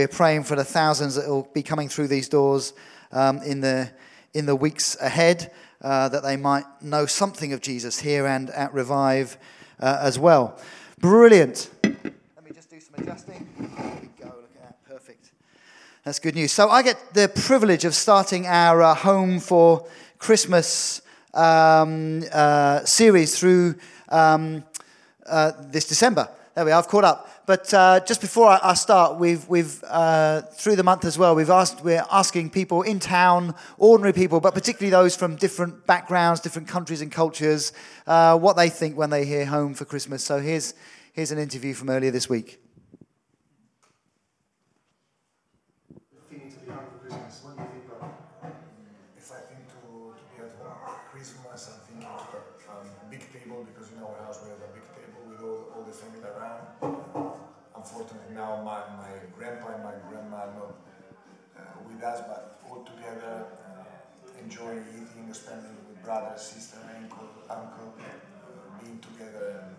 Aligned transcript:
We're 0.00 0.08
praying 0.08 0.44
for 0.44 0.56
the 0.56 0.64
thousands 0.64 1.16
that 1.16 1.28
will 1.28 1.46
be 1.52 1.62
coming 1.62 1.90
through 1.90 2.08
these 2.08 2.26
doors 2.26 2.72
um, 3.12 3.42
in, 3.42 3.60
the, 3.60 3.90
in 4.32 4.46
the 4.46 4.56
weeks 4.56 4.96
ahead, 4.98 5.52
uh, 5.82 6.08
that 6.08 6.22
they 6.22 6.38
might 6.38 6.64
know 6.80 7.04
something 7.04 7.52
of 7.52 7.60
Jesus 7.60 8.00
here 8.00 8.26
and 8.26 8.48
at 8.48 8.72
Revive 8.72 9.36
uh, 9.78 9.98
as 10.00 10.18
well. 10.18 10.58
Brilliant. 11.00 11.68
Let 11.84 11.92
me 12.42 12.50
just 12.54 12.70
do 12.70 12.80
some 12.80 12.94
adjusting. 12.96 13.46
There 13.58 13.98
we 14.00 14.24
go. 14.24 14.28
Look 14.28 14.48
at 14.56 14.62
that. 14.62 14.88
Perfect. 14.88 15.32
That's 16.04 16.18
good 16.18 16.34
news. 16.34 16.50
So 16.50 16.70
I 16.70 16.80
get 16.80 17.12
the 17.12 17.28
privilege 17.28 17.84
of 17.84 17.94
starting 17.94 18.46
our 18.46 18.82
uh, 18.82 18.94
Home 18.94 19.38
for 19.38 19.86
Christmas 20.16 21.02
um, 21.34 22.22
uh, 22.32 22.86
series 22.86 23.38
through 23.38 23.74
um, 24.08 24.64
uh, 25.26 25.52
this 25.70 25.86
December. 25.86 26.30
There 26.60 26.66
we 26.66 26.72
are. 26.72 26.78
I've 26.78 26.88
caught 26.88 27.04
up. 27.04 27.46
But 27.46 27.72
uh, 27.72 28.00
just 28.00 28.20
before 28.20 28.48
I, 28.48 28.60
I, 28.62 28.74
start, 28.74 29.18
we've, 29.18 29.48
we've 29.48 29.82
uh, 29.84 30.42
through 30.42 30.76
the 30.76 30.82
month 30.82 31.06
as 31.06 31.16
well, 31.16 31.34
we've 31.34 31.48
asked, 31.48 31.82
we're 31.82 32.04
asking 32.12 32.50
people 32.50 32.82
in 32.82 33.00
town, 33.00 33.54
ordinary 33.78 34.12
people, 34.12 34.40
but 34.40 34.52
particularly 34.52 34.90
those 34.90 35.16
from 35.16 35.36
different 35.36 35.86
backgrounds, 35.86 36.40
different 36.40 36.68
countries 36.68 37.00
and 37.00 37.10
cultures, 37.10 37.72
uh, 38.06 38.36
what 38.38 38.58
they 38.58 38.68
think 38.68 38.94
when 38.94 39.08
they 39.08 39.24
hear 39.24 39.46
home 39.46 39.72
for 39.72 39.86
Christmas. 39.86 40.22
So 40.22 40.38
here's, 40.38 40.74
here's 41.14 41.30
an 41.30 41.38
interview 41.38 41.72
from 41.72 41.88
earlier 41.88 42.10
this 42.10 42.28
week. 42.28 42.60
Us, 62.02 62.20
but 62.26 62.60
all 62.68 62.82
together, 62.84 63.46
uh, 63.64 64.42
enjoying 64.42 64.84
eating, 64.94 65.32
spending 65.32 65.76
with 65.88 66.02
brother, 66.04 66.36
sister, 66.38 66.78
uncle, 66.96 67.28
uncle, 67.48 67.94
uh, 67.98 68.82
being 68.82 68.98
together 69.00 69.62
and 69.64 69.76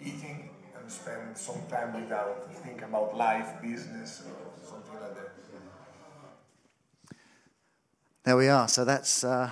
eating 0.00 0.50
and 0.78 0.90
spend 0.90 1.36
some 1.36 1.62
time 1.70 2.00
without 2.00 2.52
thinking 2.54 2.84
about 2.84 3.16
life, 3.16 3.60
business, 3.62 4.22
or 4.26 4.66
something 4.66 5.00
like 5.00 5.14
that. 5.14 5.30
There 8.24 8.36
we 8.36 8.48
are. 8.48 8.68
So 8.68 8.84
that's 8.84 9.24
uh, 9.24 9.50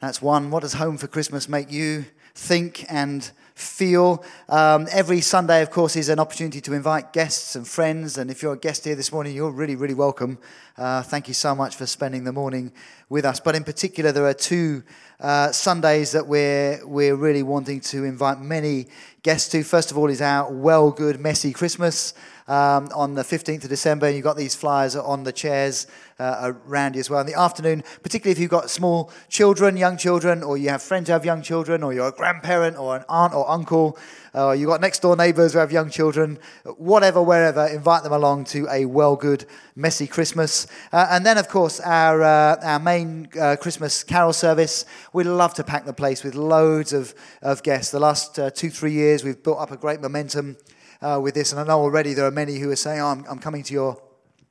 that's 0.00 0.22
one. 0.22 0.50
What 0.50 0.60
does 0.62 0.74
home 0.74 0.96
for 0.96 1.06
Christmas 1.06 1.48
make 1.48 1.70
you 1.70 2.06
think 2.34 2.84
and 2.88 3.30
feel. 3.60 4.24
Um, 4.48 4.88
every 4.90 5.20
Sunday, 5.20 5.62
of 5.62 5.70
course, 5.70 5.96
is 5.96 6.08
an 6.08 6.18
opportunity 6.18 6.60
to 6.62 6.72
invite 6.72 7.12
guests 7.12 7.56
and 7.56 7.66
friends. 7.66 8.18
And 8.18 8.30
if 8.30 8.42
you're 8.42 8.54
a 8.54 8.58
guest 8.58 8.84
here 8.84 8.94
this 8.94 9.12
morning, 9.12 9.34
you're 9.34 9.50
really, 9.50 9.76
really 9.76 9.94
welcome. 9.94 10.38
Uh, 10.76 11.02
thank 11.02 11.28
you 11.28 11.34
so 11.34 11.54
much 11.54 11.76
for 11.76 11.86
spending 11.86 12.24
the 12.24 12.32
morning 12.32 12.72
with 13.08 13.24
us. 13.24 13.40
But 13.40 13.54
in 13.56 13.64
particular, 13.64 14.12
there 14.12 14.26
are 14.26 14.34
two 14.34 14.82
uh, 15.20 15.52
Sundays 15.52 16.12
that 16.12 16.26
we're, 16.26 16.84
we're 16.86 17.16
really 17.16 17.42
wanting 17.42 17.80
to 17.80 18.04
invite 18.04 18.40
many 18.40 18.86
guests 19.22 19.48
to. 19.50 19.62
First 19.62 19.90
of 19.90 19.98
all, 19.98 20.08
is 20.08 20.22
our 20.22 20.50
Well 20.50 20.90
Good 20.90 21.20
Messy 21.20 21.52
Christmas 21.52 22.14
um, 22.50 22.88
on 22.92 23.14
the 23.14 23.22
15th 23.22 23.62
of 23.62 23.70
December. 23.70 24.06
and 24.06 24.16
You've 24.16 24.24
got 24.24 24.36
these 24.36 24.56
flyers 24.56 24.96
on 24.96 25.22
the 25.22 25.32
chairs 25.32 25.86
uh, 26.18 26.52
around 26.66 26.96
you 26.96 27.00
as 27.00 27.08
well. 27.08 27.20
In 27.20 27.26
the 27.26 27.38
afternoon, 27.38 27.84
particularly 28.02 28.32
if 28.32 28.40
you've 28.40 28.50
got 28.50 28.68
small 28.68 29.12
children, 29.28 29.76
young 29.76 29.96
children, 29.96 30.42
or 30.42 30.58
you 30.58 30.68
have 30.68 30.82
friends 30.82 31.06
who 31.06 31.12
have 31.12 31.24
young 31.24 31.42
children, 31.42 31.84
or 31.84 31.94
you're 31.94 32.08
a 32.08 32.12
grandparent, 32.12 32.76
or 32.76 32.96
an 32.96 33.04
aunt 33.08 33.34
or 33.34 33.48
uncle, 33.48 33.96
or 34.34 34.56
you've 34.56 34.66
got 34.68 34.80
next 34.80 35.00
door 35.00 35.14
neighbors 35.14 35.52
who 35.52 35.60
have 35.60 35.70
young 35.70 35.90
children, 35.90 36.40
whatever, 36.76 37.22
wherever, 37.22 37.66
invite 37.68 38.02
them 38.02 38.12
along 38.12 38.46
to 38.46 38.66
a 38.68 38.84
well 38.84 39.14
good, 39.14 39.46
messy 39.76 40.08
Christmas. 40.08 40.66
Uh, 40.92 41.06
and 41.08 41.24
then, 41.24 41.38
of 41.38 41.48
course, 41.48 41.78
our, 41.78 42.20
uh, 42.20 42.56
our 42.64 42.80
main 42.80 43.28
uh, 43.40 43.54
Christmas 43.60 44.02
carol 44.02 44.32
service. 44.32 44.84
We'd 45.12 45.26
love 45.26 45.54
to 45.54 45.62
pack 45.62 45.84
the 45.84 45.92
place 45.92 46.24
with 46.24 46.34
loads 46.34 46.92
of, 46.92 47.14
of 47.42 47.62
guests. 47.62 47.92
The 47.92 48.00
last 48.00 48.40
uh, 48.40 48.50
two, 48.50 48.70
three 48.70 48.92
years, 48.92 49.22
we've 49.22 49.40
built 49.40 49.60
up 49.60 49.70
a 49.70 49.76
great 49.76 50.00
momentum 50.00 50.56
uh, 51.02 51.20
with 51.22 51.34
this. 51.34 51.52
And 51.52 51.60
I 51.60 51.64
know 51.64 51.80
already 51.80 52.14
there 52.14 52.26
are 52.26 52.30
many 52.30 52.58
who 52.58 52.70
are 52.70 52.76
saying, 52.76 53.00
oh, 53.00 53.06
I'm, 53.06 53.24
I'm 53.28 53.38
coming 53.38 53.62
to 53.64 53.72
your 53.72 54.00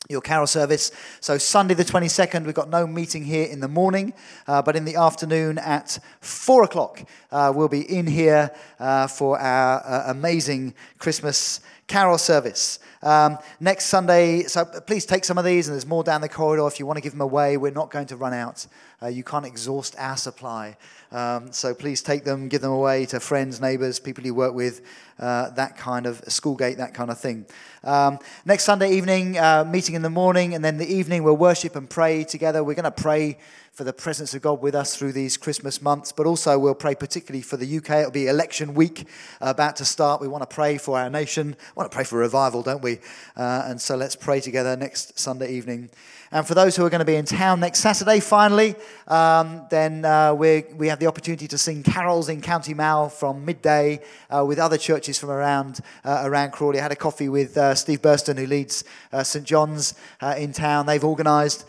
your 0.09 0.21
carol 0.21 0.47
service. 0.47 0.91
So, 1.19 1.37
Sunday 1.37 1.75
the 1.75 1.85
22nd, 1.85 2.43
we've 2.45 2.55
got 2.55 2.69
no 2.69 2.87
meeting 2.87 3.23
here 3.23 3.45
in 3.45 3.59
the 3.59 3.67
morning, 3.67 4.13
uh, 4.47 4.59
but 4.59 4.75
in 4.75 4.83
the 4.83 4.95
afternoon 4.95 5.59
at 5.59 5.99
4 6.21 6.63
o'clock, 6.63 7.03
uh, 7.31 7.53
we'll 7.55 7.67
be 7.67 7.81
in 7.81 8.07
here 8.07 8.49
uh, 8.79 9.05
for 9.05 9.39
our 9.39 9.85
uh, 9.85 10.11
amazing 10.11 10.73
Christmas 10.97 11.59
carol 11.87 12.17
service. 12.17 12.79
Um, 13.03 13.37
next 13.59 13.85
Sunday, 13.85 14.43
so 14.43 14.65
please 14.65 15.05
take 15.05 15.25
some 15.25 15.37
of 15.37 15.45
these, 15.45 15.67
and 15.67 15.75
there's 15.75 15.85
more 15.85 16.03
down 16.03 16.21
the 16.21 16.29
corridor 16.29 16.65
if 16.67 16.79
you 16.79 16.87
want 16.87 16.97
to 16.97 17.01
give 17.01 17.11
them 17.11 17.21
away. 17.21 17.57
We're 17.57 17.71
not 17.71 17.91
going 17.91 18.07
to 18.07 18.15
run 18.15 18.33
out. 18.33 18.65
Uh, 19.01 19.07
you 19.07 19.23
can't 19.23 19.45
exhaust 19.45 19.95
our 19.97 20.17
supply. 20.17 20.75
Um, 21.11 21.51
so 21.51 21.73
please 21.73 22.01
take 22.01 22.23
them, 22.25 22.49
give 22.49 22.61
them 22.61 22.71
away 22.71 23.05
to 23.07 23.19
friends, 23.19 23.61
neighbors, 23.61 23.99
people 23.99 24.25
you 24.25 24.35
work 24.35 24.53
with, 24.53 24.81
uh, 25.19 25.49
that 25.51 25.77
kind 25.77 26.05
of 26.05 26.19
school 26.27 26.55
gate, 26.55 26.77
that 26.77 26.93
kind 26.93 27.09
of 27.09 27.17
thing. 27.17 27.45
Um, 27.83 28.19
next 28.45 28.65
Sunday 28.65 28.91
evening, 28.91 29.37
uh, 29.37 29.63
meeting 29.63 29.95
in 29.95 30.01
the 30.01 30.09
morning, 30.09 30.53
and 30.53 30.63
then 30.63 30.77
the 30.77 30.93
evening 30.93 31.23
we'll 31.23 31.37
worship 31.37 31.75
and 31.75 31.89
pray 31.89 32.25
together. 32.25 32.63
We're 32.63 32.75
going 32.75 32.83
to 32.83 32.91
pray 32.91 33.37
for 33.71 33.85
the 33.85 33.93
presence 33.93 34.33
of 34.33 34.41
God 34.41 34.61
with 34.61 34.75
us 34.75 34.97
through 34.97 35.13
these 35.13 35.37
Christmas 35.37 35.81
months, 35.81 36.11
but 36.11 36.25
also 36.25 36.59
we'll 36.59 36.75
pray 36.75 36.95
particularly 36.95 37.41
for 37.41 37.55
the 37.55 37.77
UK. 37.77 37.91
It'll 37.91 38.11
be 38.11 38.27
election 38.27 38.73
week 38.73 39.07
about 39.39 39.77
to 39.77 39.85
start. 39.85 40.19
We 40.19 40.27
want 40.27 40.41
to 40.41 40.53
pray 40.53 40.77
for 40.77 40.99
our 40.99 41.09
nation. 41.09 41.47
We 41.47 41.73
want 41.75 41.89
to 41.89 41.95
pray 41.95 42.03
for 42.03 42.19
revival, 42.19 42.61
don't 42.61 42.81
we? 42.81 42.99
Uh, 43.37 43.63
and 43.67 43.79
so 43.79 43.95
let's 43.95 44.17
pray 44.17 44.41
together 44.41 44.75
next 44.75 45.17
Sunday 45.17 45.53
evening. 45.53 45.89
And 46.31 46.45
for 46.45 46.53
those 46.53 46.75
who 46.75 46.85
are 46.85 46.91
going 46.91 46.99
to 46.99 47.05
be 47.05 47.15
in 47.15 47.25
town 47.25 47.59
next 47.59 47.79
Saturday, 47.79 48.19
finally, 48.19 48.75
um, 49.07 49.65
then 49.71 50.05
uh, 50.05 50.31
we 50.31 50.63
we 50.75 50.87
have 50.87 50.99
the 50.99 51.07
opportunity 51.07 51.47
to 51.47 51.57
sing 51.57 51.81
carols 51.81 52.29
in 52.29 52.39
County 52.39 52.75
Mall 52.75 53.09
from 53.09 53.43
midday 53.43 54.01
uh, 54.29 54.45
with 54.45 54.59
other 54.59 54.77
churches 54.77 55.17
from 55.17 55.31
around, 55.31 55.79
uh, 56.05 56.21
around 56.25 56.51
Crawley. 56.51 56.77
I 56.77 56.83
had 56.83 56.91
a 56.91 56.95
coffee 56.95 57.29
with 57.29 57.57
uh, 57.57 57.73
Steve 57.73 58.03
Burston, 58.03 58.37
who 58.37 58.45
leads 58.45 58.83
uh, 59.11 59.23
St. 59.23 59.43
John's 59.43 59.95
uh, 60.21 60.35
in 60.37 60.53
town. 60.53 60.85
They've 60.85 61.03
organised 61.03 61.65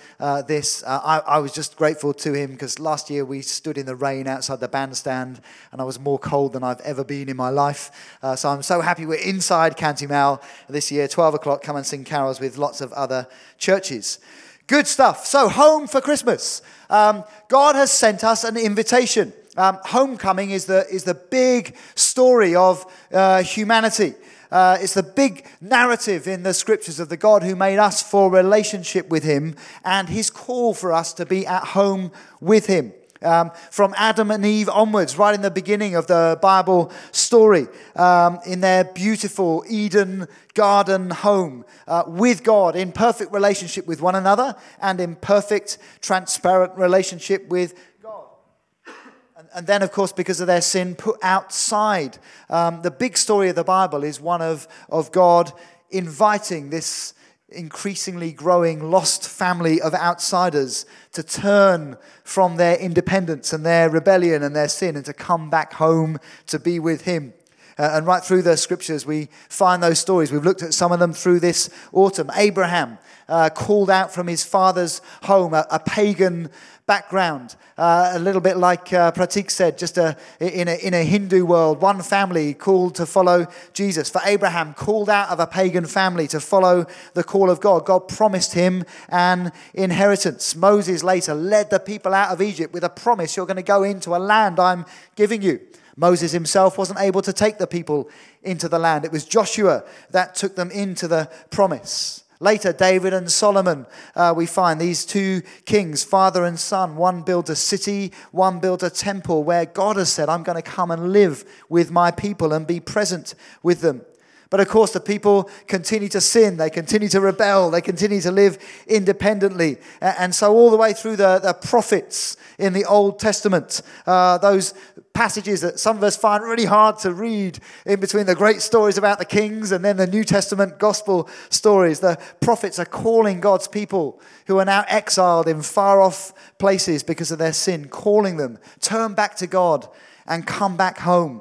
this. 0.47 0.85
I, 0.87 1.23
I, 1.27 1.39
was 1.39 1.53
just 1.53 1.77
grateful 1.77 2.13
to 2.13 2.35
him 2.35 2.51
because 2.53 2.79
last 2.79 3.09
year 3.09 3.25
we 3.25 3.41
stood 3.41 3.79
in 3.79 3.87
the 3.87 3.97
rain 3.97 4.27
outside 4.27 4.61
the 4.61 4.69
bandstand 4.69 5.41
and 5.73 5.81
I 5.81 5.85
was 5.85 5.99
more 5.99 6.19
cold 6.19 6.53
than 6.53 6.63
I've 6.63 6.81
ever 6.81 7.03
been 7.03 7.31
in 7.31 7.37
my 7.37 7.49
life. 7.49 8.19
so 8.37 8.51
I'm 8.51 8.63
so 8.63 8.83
happy 8.83 9.07
we're 9.07 9.15
inside 9.15 9.79
County 9.79 10.07
Mall 10.07 10.43
this 10.69 10.93
year, 10.93 11.09
12 11.09 11.35
o'clock. 11.35 11.63
Come 11.63 11.77
and 11.77 11.87
sing 11.87 12.05
carols 12.05 12.41
with 12.41 12.59
lots 12.59 12.83
of 12.83 12.93
other 12.93 13.27
churches. 13.57 14.19
Good 14.71 14.87
stuff. 14.87 15.27
So, 15.27 15.49
home 15.49 15.89
for 15.89 16.01
Christmas. 16.01 16.63
Um, 16.89 17.25
God 17.49 17.75
has 17.75 17.91
sent 17.91 18.23
us 18.23 18.45
an 18.45 18.57
invitation. 18.57 19.33
Um, 19.57 19.79
homecoming 19.83 20.53
is 20.53 20.67
the, 20.67 20.87
is 20.87 21.03
the 21.03 21.15
big 21.15 21.75
story 21.97 22.55
of 22.55 22.87
uh, 23.13 23.43
humanity. 23.43 24.15
Uh, 24.49 24.79
it's 24.81 24.95
the 24.95 25.03
big 25.03 25.45
narrative 25.61 26.29
in 26.29 26.45
the 26.45 26.55
scriptures 26.55 27.01
of 27.01 27.09
the 27.09 27.17
God 27.17 27.43
who 27.43 27.57
made 27.57 27.79
us 27.79 28.01
for 28.01 28.31
relationship 28.31 29.09
with 29.09 29.25
Him 29.25 29.57
and 29.85 30.09
His 30.09 30.31
call 30.31 30.73
for 30.73 30.93
us 30.93 31.13
to 31.15 31.27
be 31.27 31.45
at 31.49 31.65
home 31.65 32.13
with 32.41 32.67
Him. 32.67 32.93
Um, 33.23 33.51
from 33.71 33.95
Adam 33.99 34.31
and 34.31 34.47
Eve 34.47 34.71
onwards, 34.71 35.19
right 35.19 35.35
in 35.35 35.43
the 35.43 35.51
beginning 35.51 35.95
of 35.95 36.07
the 36.07 36.39
Bible 36.41 36.91
story, 37.13 37.69
um, 37.95 38.39
in 38.47 38.63
their 38.63 38.85
beautiful 38.85 39.63
Eden 39.69 40.27
garden 40.55 41.11
home 41.11 41.67
uh, 41.87 42.05
with 42.07 42.43
God, 42.43 42.77
in 42.77 42.93
perfect 42.93 43.31
relationship 43.33 43.87
with 43.87 44.01
one 44.01 44.15
another, 44.15 44.57
and 44.81 45.01
in 45.01 45.17
perfect, 45.17 45.77
transparent 46.01 46.75
relationship 46.77 47.47
with 47.49 47.75
God. 48.03 48.25
And, 49.37 49.49
and 49.55 49.67
then, 49.67 49.83
of 49.83 49.93
course, 49.93 50.13
because 50.13 50.41
of 50.41 50.47
their 50.47 50.63
sin, 50.63 50.95
put 50.95 51.19
outside. 51.23 52.17
Um, 52.49 52.81
the 52.81 52.91
big 52.91 53.19
story 53.19 53.51
of 53.51 53.55
the 53.55 53.65
Bible 53.65 54.03
is 54.03 54.19
one 54.19 54.41
of, 54.41 54.67
of 54.89 55.13
God 55.13 55.53
inviting 55.91 56.71
this 56.71 57.13
increasingly 57.53 58.33
growing 58.33 58.91
lost 58.91 59.29
family 59.29 59.81
of 59.81 59.95
outsiders 59.95 60.87
to 61.13 61.23
turn 61.23 61.97
from 62.25 62.57
their 62.57 62.77
independence 62.77 63.53
and 63.53 63.65
their 63.65 63.91
rebellion 63.91 64.43
and 64.43 64.55
their 64.55 64.69
sin 64.69 64.97
and 64.97 65.05
to 65.05 65.13
come 65.13 65.51
back 65.51 65.75
home 65.75 66.19
to 66.47 66.59
be 66.59 66.79
with 66.79 67.03
Him. 67.03 67.33
Uh, 67.79 67.93
and 67.95 68.07
right 68.07 68.23
through 68.23 68.43
the 68.43 68.57
scriptures, 68.57 69.07
we 69.07 69.29
find 69.49 69.83
those 69.83 69.99
stories. 69.99 70.31
We've 70.31 70.45
looked 70.45 70.63
at 70.63 70.75
some 70.75 70.93
of 70.93 70.99
them 70.99 71.15
through 71.15 71.41
this 71.41 71.71
autumn. 71.93 72.31
Abraham, 72.37 72.99
uh, 73.27 73.49
called 73.49 73.89
out 73.89 74.13
from 74.13 74.27
his 74.27 74.45
father's 74.45 75.01
home, 75.23 75.55
a, 75.55 75.67
a 75.71 75.79
pagan 75.79 76.51
background, 76.91 77.55
uh, 77.79 78.11
a 78.15 78.19
little 78.19 78.41
bit 78.41 78.57
like 78.57 78.93
uh, 78.93 79.13
Pratik 79.13 79.49
said, 79.49 79.79
just 79.79 79.97
a, 79.97 80.17
in, 80.41 80.67
a, 80.67 80.75
in 80.85 80.93
a 80.93 81.05
Hindu 81.05 81.47
world, 81.47 81.81
one 81.81 82.03
family 82.03 82.53
called 82.53 82.97
to 82.97 83.07
follow 83.07 83.47
Jesus. 83.73 84.11
For 84.11 84.21
Abraham, 84.25 84.75
called 84.75 85.09
out 85.09 85.29
of 85.29 85.39
a 85.39 85.47
pagan 85.47 85.87
family 85.87 86.27
to 86.27 86.41
follow 86.41 86.87
the 87.15 87.23
call 87.23 87.49
of 87.49 87.61
God. 87.61 87.87
God 87.87 88.09
promised 88.09 88.55
him 88.55 88.83
an 89.09 89.53
inheritance. 89.73 90.57
Moses 90.57 91.05
later 91.05 91.33
led 91.33 91.71
the 91.71 91.79
people 91.79 92.13
out 92.13 92.33
of 92.33 92.43
Egypt 92.43 92.75
with 92.75 92.83
a 92.83 92.89
promise 92.89 93.37
you're 93.37 93.47
going 93.47 93.55
to 93.55 93.63
go 93.63 93.85
into 93.85 94.17
a 94.17 94.19
land 94.19 94.59
I'm 94.59 94.85
giving 95.15 95.43
you. 95.43 95.61
Moses 95.95 96.33
himself 96.33 96.77
wasn't 96.77 96.99
able 96.99 97.23
to 97.23 97.33
take 97.33 97.59
the 97.59 97.69
people 97.69 98.11
into 98.43 98.69
the 98.69 98.81
land. 98.81 99.05
It 99.05 99.13
was 99.13 99.25
Joshua 99.25 99.85
that 100.11 100.35
took 100.35 100.57
them 100.57 100.73
into 100.73 101.07
the 101.07 101.31
promise. 101.51 102.25
Later, 102.43 102.73
David 102.73 103.13
and 103.13 103.31
Solomon, 103.31 103.85
uh, 104.17 104.33
we 104.35 104.47
find 104.47 104.81
these 104.81 105.05
two 105.05 105.43
kings, 105.67 106.03
father 106.03 106.47
and 106.47 106.59
son. 106.59 106.97
One 106.97 107.21
builds 107.21 107.51
a 107.51 107.57
city, 107.57 108.13
one 108.33 108.61
builds 108.61 108.83
a 108.83 108.89
temple 108.89 109.45
where 109.45 109.67
God 109.67 109.97
has 109.97 110.11
said, 110.11 110.31
I'm 110.31 110.43
going 110.43 110.57
to 110.57 110.63
come 110.63 110.91
and 110.91 111.13
live 111.13 111.45
with 111.69 111.91
my 111.91 112.11
people 112.11 112.55
and 112.55 112.67
be 112.67 112.81
present 112.81 113.35
with 113.63 113.83
them. 113.83 114.07
But 114.51 114.59
of 114.59 114.69
course, 114.69 114.91
the 114.93 115.01
people 115.01 115.49
continue 115.69 116.09
to 116.09 116.21
sin, 116.21 116.57
they 116.57 116.71
continue 116.71 117.09
to 117.11 117.21
rebel, 117.21 117.71
they 117.71 117.81
continue 117.81 118.21
to 118.21 118.33
live 118.33 118.59
independently. 118.89 119.77
And 120.01 120.35
so, 120.35 120.53
all 120.53 120.73
the 120.73 120.77
way 120.77 120.93
through 120.93 121.17
the, 121.17 121.39
the 121.39 121.55
prophets 121.55 122.37
in 122.59 122.73
the 122.73 122.85
Old 122.85 123.21
Testament, 123.21 123.81
uh, 124.09 124.39
those 124.39 124.75
passages 125.15 125.61
that 125.61 125.79
some 125.79 125.97
of 125.97 126.03
us 126.03 126.17
find 126.17 126.43
really 126.43 126.65
hard 126.65 126.99
to 126.99 127.13
read 127.13 127.61
in 127.87 128.01
between 128.01 128.27
the 128.27 128.35
great 128.35 128.61
stories 128.61 128.99
about 128.99 129.21
the 129.21 129.25
kings 129.25 129.71
and 129.71 129.85
then 129.85 129.97
the 129.97 130.07
New 130.07 130.25
Testament 130.25 130.81
gospel 130.81 131.29
stories, 131.49 132.01
the 132.01 132.19
prophets 132.41 132.81
are 132.81 132.85
calling 132.85 133.41
God's 133.41 133.69
people 133.69 134.21
who 134.49 134.59
are 134.59 134.65
now 134.65 134.85
exiled 134.89 135.47
in 135.47 135.63
far 135.63 136.01
off 136.01 136.33
places 136.59 137.05
because 137.05 137.31
of 137.31 137.39
their 137.39 137.53
sin, 137.53 137.87
calling 137.87 138.37
them, 138.37 138.59
turn 138.81 139.15
back 139.15 139.37
to 139.37 139.47
God 139.47 139.87
and 140.27 140.45
come 140.45 140.77
back 140.77 140.99
home. 140.99 141.41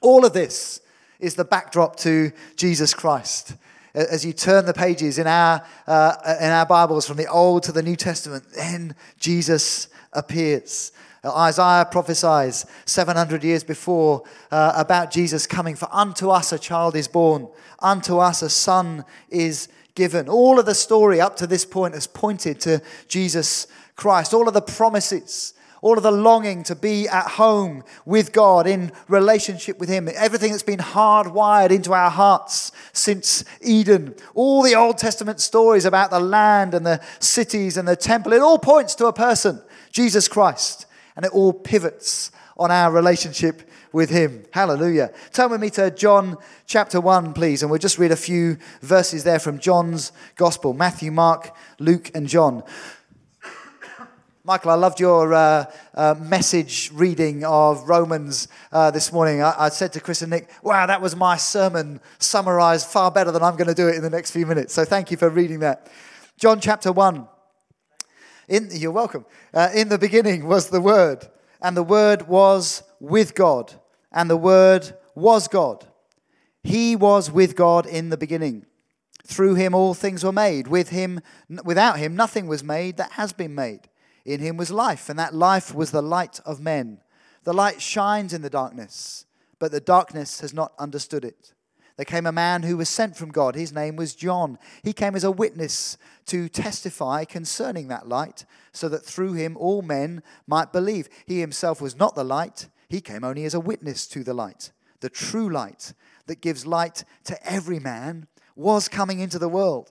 All 0.00 0.24
of 0.24 0.32
this 0.32 0.80
is 1.20 1.34
the 1.34 1.44
backdrop 1.44 1.96
to 1.96 2.32
Jesus 2.56 2.94
Christ. 2.94 3.54
As 3.94 4.24
you 4.24 4.32
turn 4.32 4.66
the 4.66 4.72
pages 4.72 5.18
in 5.18 5.26
our, 5.26 5.64
uh, 5.86 6.36
in 6.40 6.50
our 6.50 6.66
Bibles 6.66 7.06
from 7.06 7.16
the 7.16 7.26
Old 7.26 7.64
to 7.64 7.72
the 7.72 7.82
New 7.82 7.96
Testament, 7.96 8.44
then 8.54 8.94
Jesus 9.18 9.88
appears. 10.12 10.92
Isaiah 11.24 11.86
prophesies 11.90 12.66
700 12.86 13.44
years 13.44 13.62
before 13.62 14.22
uh, 14.50 14.72
about 14.76 15.10
Jesus 15.10 15.46
coming. 15.46 15.76
For 15.76 15.88
unto 15.92 16.30
us 16.30 16.52
a 16.52 16.58
child 16.58 16.96
is 16.96 17.08
born, 17.08 17.48
unto 17.80 18.18
us 18.18 18.42
a 18.42 18.48
son 18.48 19.04
is 19.28 19.68
given. 19.94 20.28
All 20.28 20.58
of 20.58 20.66
the 20.66 20.74
story 20.74 21.20
up 21.20 21.36
to 21.36 21.46
this 21.46 21.64
point 21.64 21.94
has 21.94 22.06
pointed 22.06 22.60
to 22.60 22.80
Jesus 23.08 23.66
Christ. 23.96 24.32
All 24.32 24.48
of 24.48 24.54
the 24.54 24.62
promises 24.62 25.52
all 25.82 25.96
of 25.96 26.02
the 26.02 26.10
longing 26.10 26.62
to 26.64 26.74
be 26.74 27.08
at 27.08 27.26
home 27.26 27.82
with 28.04 28.32
God, 28.32 28.66
in 28.66 28.92
relationship 29.08 29.78
with 29.78 29.88
Him, 29.88 30.08
everything 30.14 30.50
that's 30.50 30.62
been 30.62 30.78
hardwired 30.78 31.70
into 31.70 31.92
our 31.92 32.10
hearts 32.10 32.72
since 32.92 33.44
Eden, 33.62 34.14
all 34.34 34.62
the 34.62 34.74
Old 34.74 34.98
Testament 34.98 35.40
stories 35.40 35.84
about 35.84 36.10
the 36.10 36.20
land 36.20 36.74
and 36.74 36.84
the 36.84 37.00
cities 37.18 37.76
and 37.76 37.88
the 37.88 37.96
temple, 37.96 38.32
it 38.32 38.42
all 38.42 38.58
points 38.58 38.94
to 38.96 39.06
a 39.06 39.12
person, 39.12 39.62
Jesus 39.92 40.28
Christ, 40.28 40.86
and 41.16 41.24
it 41.24 41.32
all 41.32 41.52
pivots 41.52 42.30
on 42.56 42.70
our 42.70 42.92
relationship 42.92 43.62
with 43.92 44.10
Him. 44.10 44.44
Hallelujah. 44.52 45.12
Turn 45.32 45.50
with 45.50 45.60
me 45.60 45.70
to 45.70 45.90
John 45.90 46.36
chapter 46.66 47.00
1, 47.00 47.32
please, 47.32 47.62
and 47.62 47.70
we'll 47.70 47.78
just 47.78 47.98
read 47.98 48.12
a 48.12 48.16
few 48.16 48.58
verses 48.82 49.24
there 49.24 49.38
from 49.38 49.58
John's 49.58 50.12
Gospel 50.36 50.74
Matthew, 50.74 51.10
Mark, 51.10 51.54
Luke, 51.78 52.10
and 52.14 52.28
John. 52.28 52.62
Michael, 54.42 54.70
I 54.70 54.74
loved 54.74 55.00
your 55.00 55.34
uh, 55.34 55.70
uh, 55.94 56.14
message 56.18 56.90
reading 56.94 57.44
of 57.44 57.86
Romans 57.86 58.48
uh, 58.72 58.90
this 58.90 59.12
morning. 59.12 59.42
I, 59.42 59.54
I, 59.58 59.68
said 59.68 59.92
to 59.92 60.00
Chris 60.00 60.22
and 60.22 60.30
Nick, 60.30 60.48
wow, 60.62 60.86
that 60.86 61.02
was 61.02 61.14
my 61.14 61.36
sermon 61.36 62.00
summarized 62.18 62.86
far 62.86 63.10
better 63.10 63.30
than 63.32 63.42
I'm 63.42 63.56
going 63.56 63.68
to 63.68 63.74
do 63.74 63.88
it 63.88 63.96
in 63.96 64.02
the 64.02 64.08
next 64.08 64.30
few 64.30 64.46
minutes. 64.46 64.72
So 64.72 64.86
thank 64.86 65.10
you 65.10 65.18
for 65.18 65.28
reading 65.28 65.58
that. 65.60 65.90
John 66.38 66.58
chapter 66.58 66.90
1. 66.90 67.28
In, 68.48 68.70
you're 68.72 68.92
welcome. 68.92 69.26
Uh, 69.52 69.68
in 69.74 69.90
the 69.90 69.98
beginning 69.98 70.46
was 70.46 70.70
the 70.70 70.80
Word, 70.80 71.28
and 71.60 71.76
the 71.76 71.82
Word 71.82 72.26
was 72.26 72.82
with 72.98 73.34
God, 73.34 73.74
and 74.10 74.30
the 74.30 74.38
Word 74.38 74.96
was 75.14 75.48
God. 75.48 75.86
He 76.64 76.96
was 76.96 77.30
with 77.30 77.56
God 77.56 77.84
in 77.84 78.08
the 78.08 78.16
beginning. 78.16 78.64
Through 79.22 79.56
him 79.56 79.74
all 79.74 79.92
things 79.92 80.24
were 80.24 80.32
made. 80.32 80.66
With 80.66 80.88
him, 80.88 81.20
without 81.62 81.98
him, 81.98 82.16
nothing 82.16 82.46
was 82.46 82.64
made 82.64 82.96
that 82.96 83.12
has 83.12 83.34
been 83.34 83.54
made. 83.54 83.89
In 84.24 84.40
him 84.40 84.56
was 84.56 84.70
life, 84.70 85.08
and 85.08 85.18
that 85.18 85.34
life 85.34 85.74
was 85.74 85.90
the 85.90 86.02
light 86.02 86.40
of 86.44 86.60
men. 86.60 87.00
The 87.44 87.54
light 87.54 87.80
shines 87.80 88.32
in 88.32 88.42
the 88.42 88.50
darkness, 88.50 89.24
but 89.58 89.72
the 89.72 89.80
darkness 89.80 90.40
has 90.40 90.52
not 90.52 90.72
understood 90.78 91.24
it. 91.24 91.54
There 91.96 92.04
came 92.04 92.26
a 92.26 92.32
man 92.32 92.62
who 92.62 92.78
was 92.78 92.88
sent 92.88 93.16
from 93.16 93.30
God. 93.30 93.54
His 93.54 93.74
name 93.74 93.96
was 93.96 94.14
John. 94.14 94.58
He 94.82 94.94
came 94.94 95.14
as 95.14 95.24
a 95.24 95.30
witness 95.30 95.98
to 96.26 96.48
testify 96.48 97.24
concerning 97.24 97.88
that 97.88 98.08
light, 98.08 98.46
so 98.72 98.88
that 98.88 99.04
through 99.04 99.34
him 99.34 99.56
all 99.56 99.82
men 99.82 100.22
might 100.46 100.72
believe. 100.72 101.08
He 101.26 101.40
himself 101.40 101.80
was 101.80 101.96
not 101.96 102.14
the 102.14 102.24
light, 102.24 102.68
he 102.88 103.00
came 103.00 103.22
only 103.22 103.44
as 103.44 103.54
a 103.54 103.60
witness 103.60 104.06
to 104.08 104.24
the 104.24 104.34
light. 104.34 104.72
The 105.00 105.10
true 105.10 105.48
light 105.48 105.92
that 106.26 106.40
gives 106.40 106.66
light 106.66 107.04
to 107.24 107.38
every 107.46 107.78
man 107.78 108.26
was 108.56 108.88
coming 108.88 109.20
into 109.20 109.38
the 109.38 109.48
world. 109.48 109.90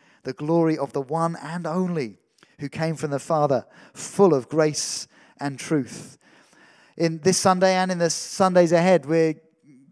the 0.23 0.33
glory 0.33 0.77
of 0.77 0.93
the 0.93 1.01
one 1.01 1.35
and 1.41 1.65
only 1.65 2.17
who 2.59 2.69
came 2.69 2.95
from 2.95 3.11
the 3.11 3.19
Father, 3.19 3.65
full 3.93 4.33
of 4.33 4.47
grace 4.47 5.07
and 5.39 5.57
truth. 5.57 6.17
In 6.97 7.19
this 7.19 7.37
Sunday 7.37 7.73
and 7.73 7.91
in 7.91 7.97
the 7.97 8.09
Sundays 8.09 8.71
ahead, 8.71 9.05
we're 9.05 9.35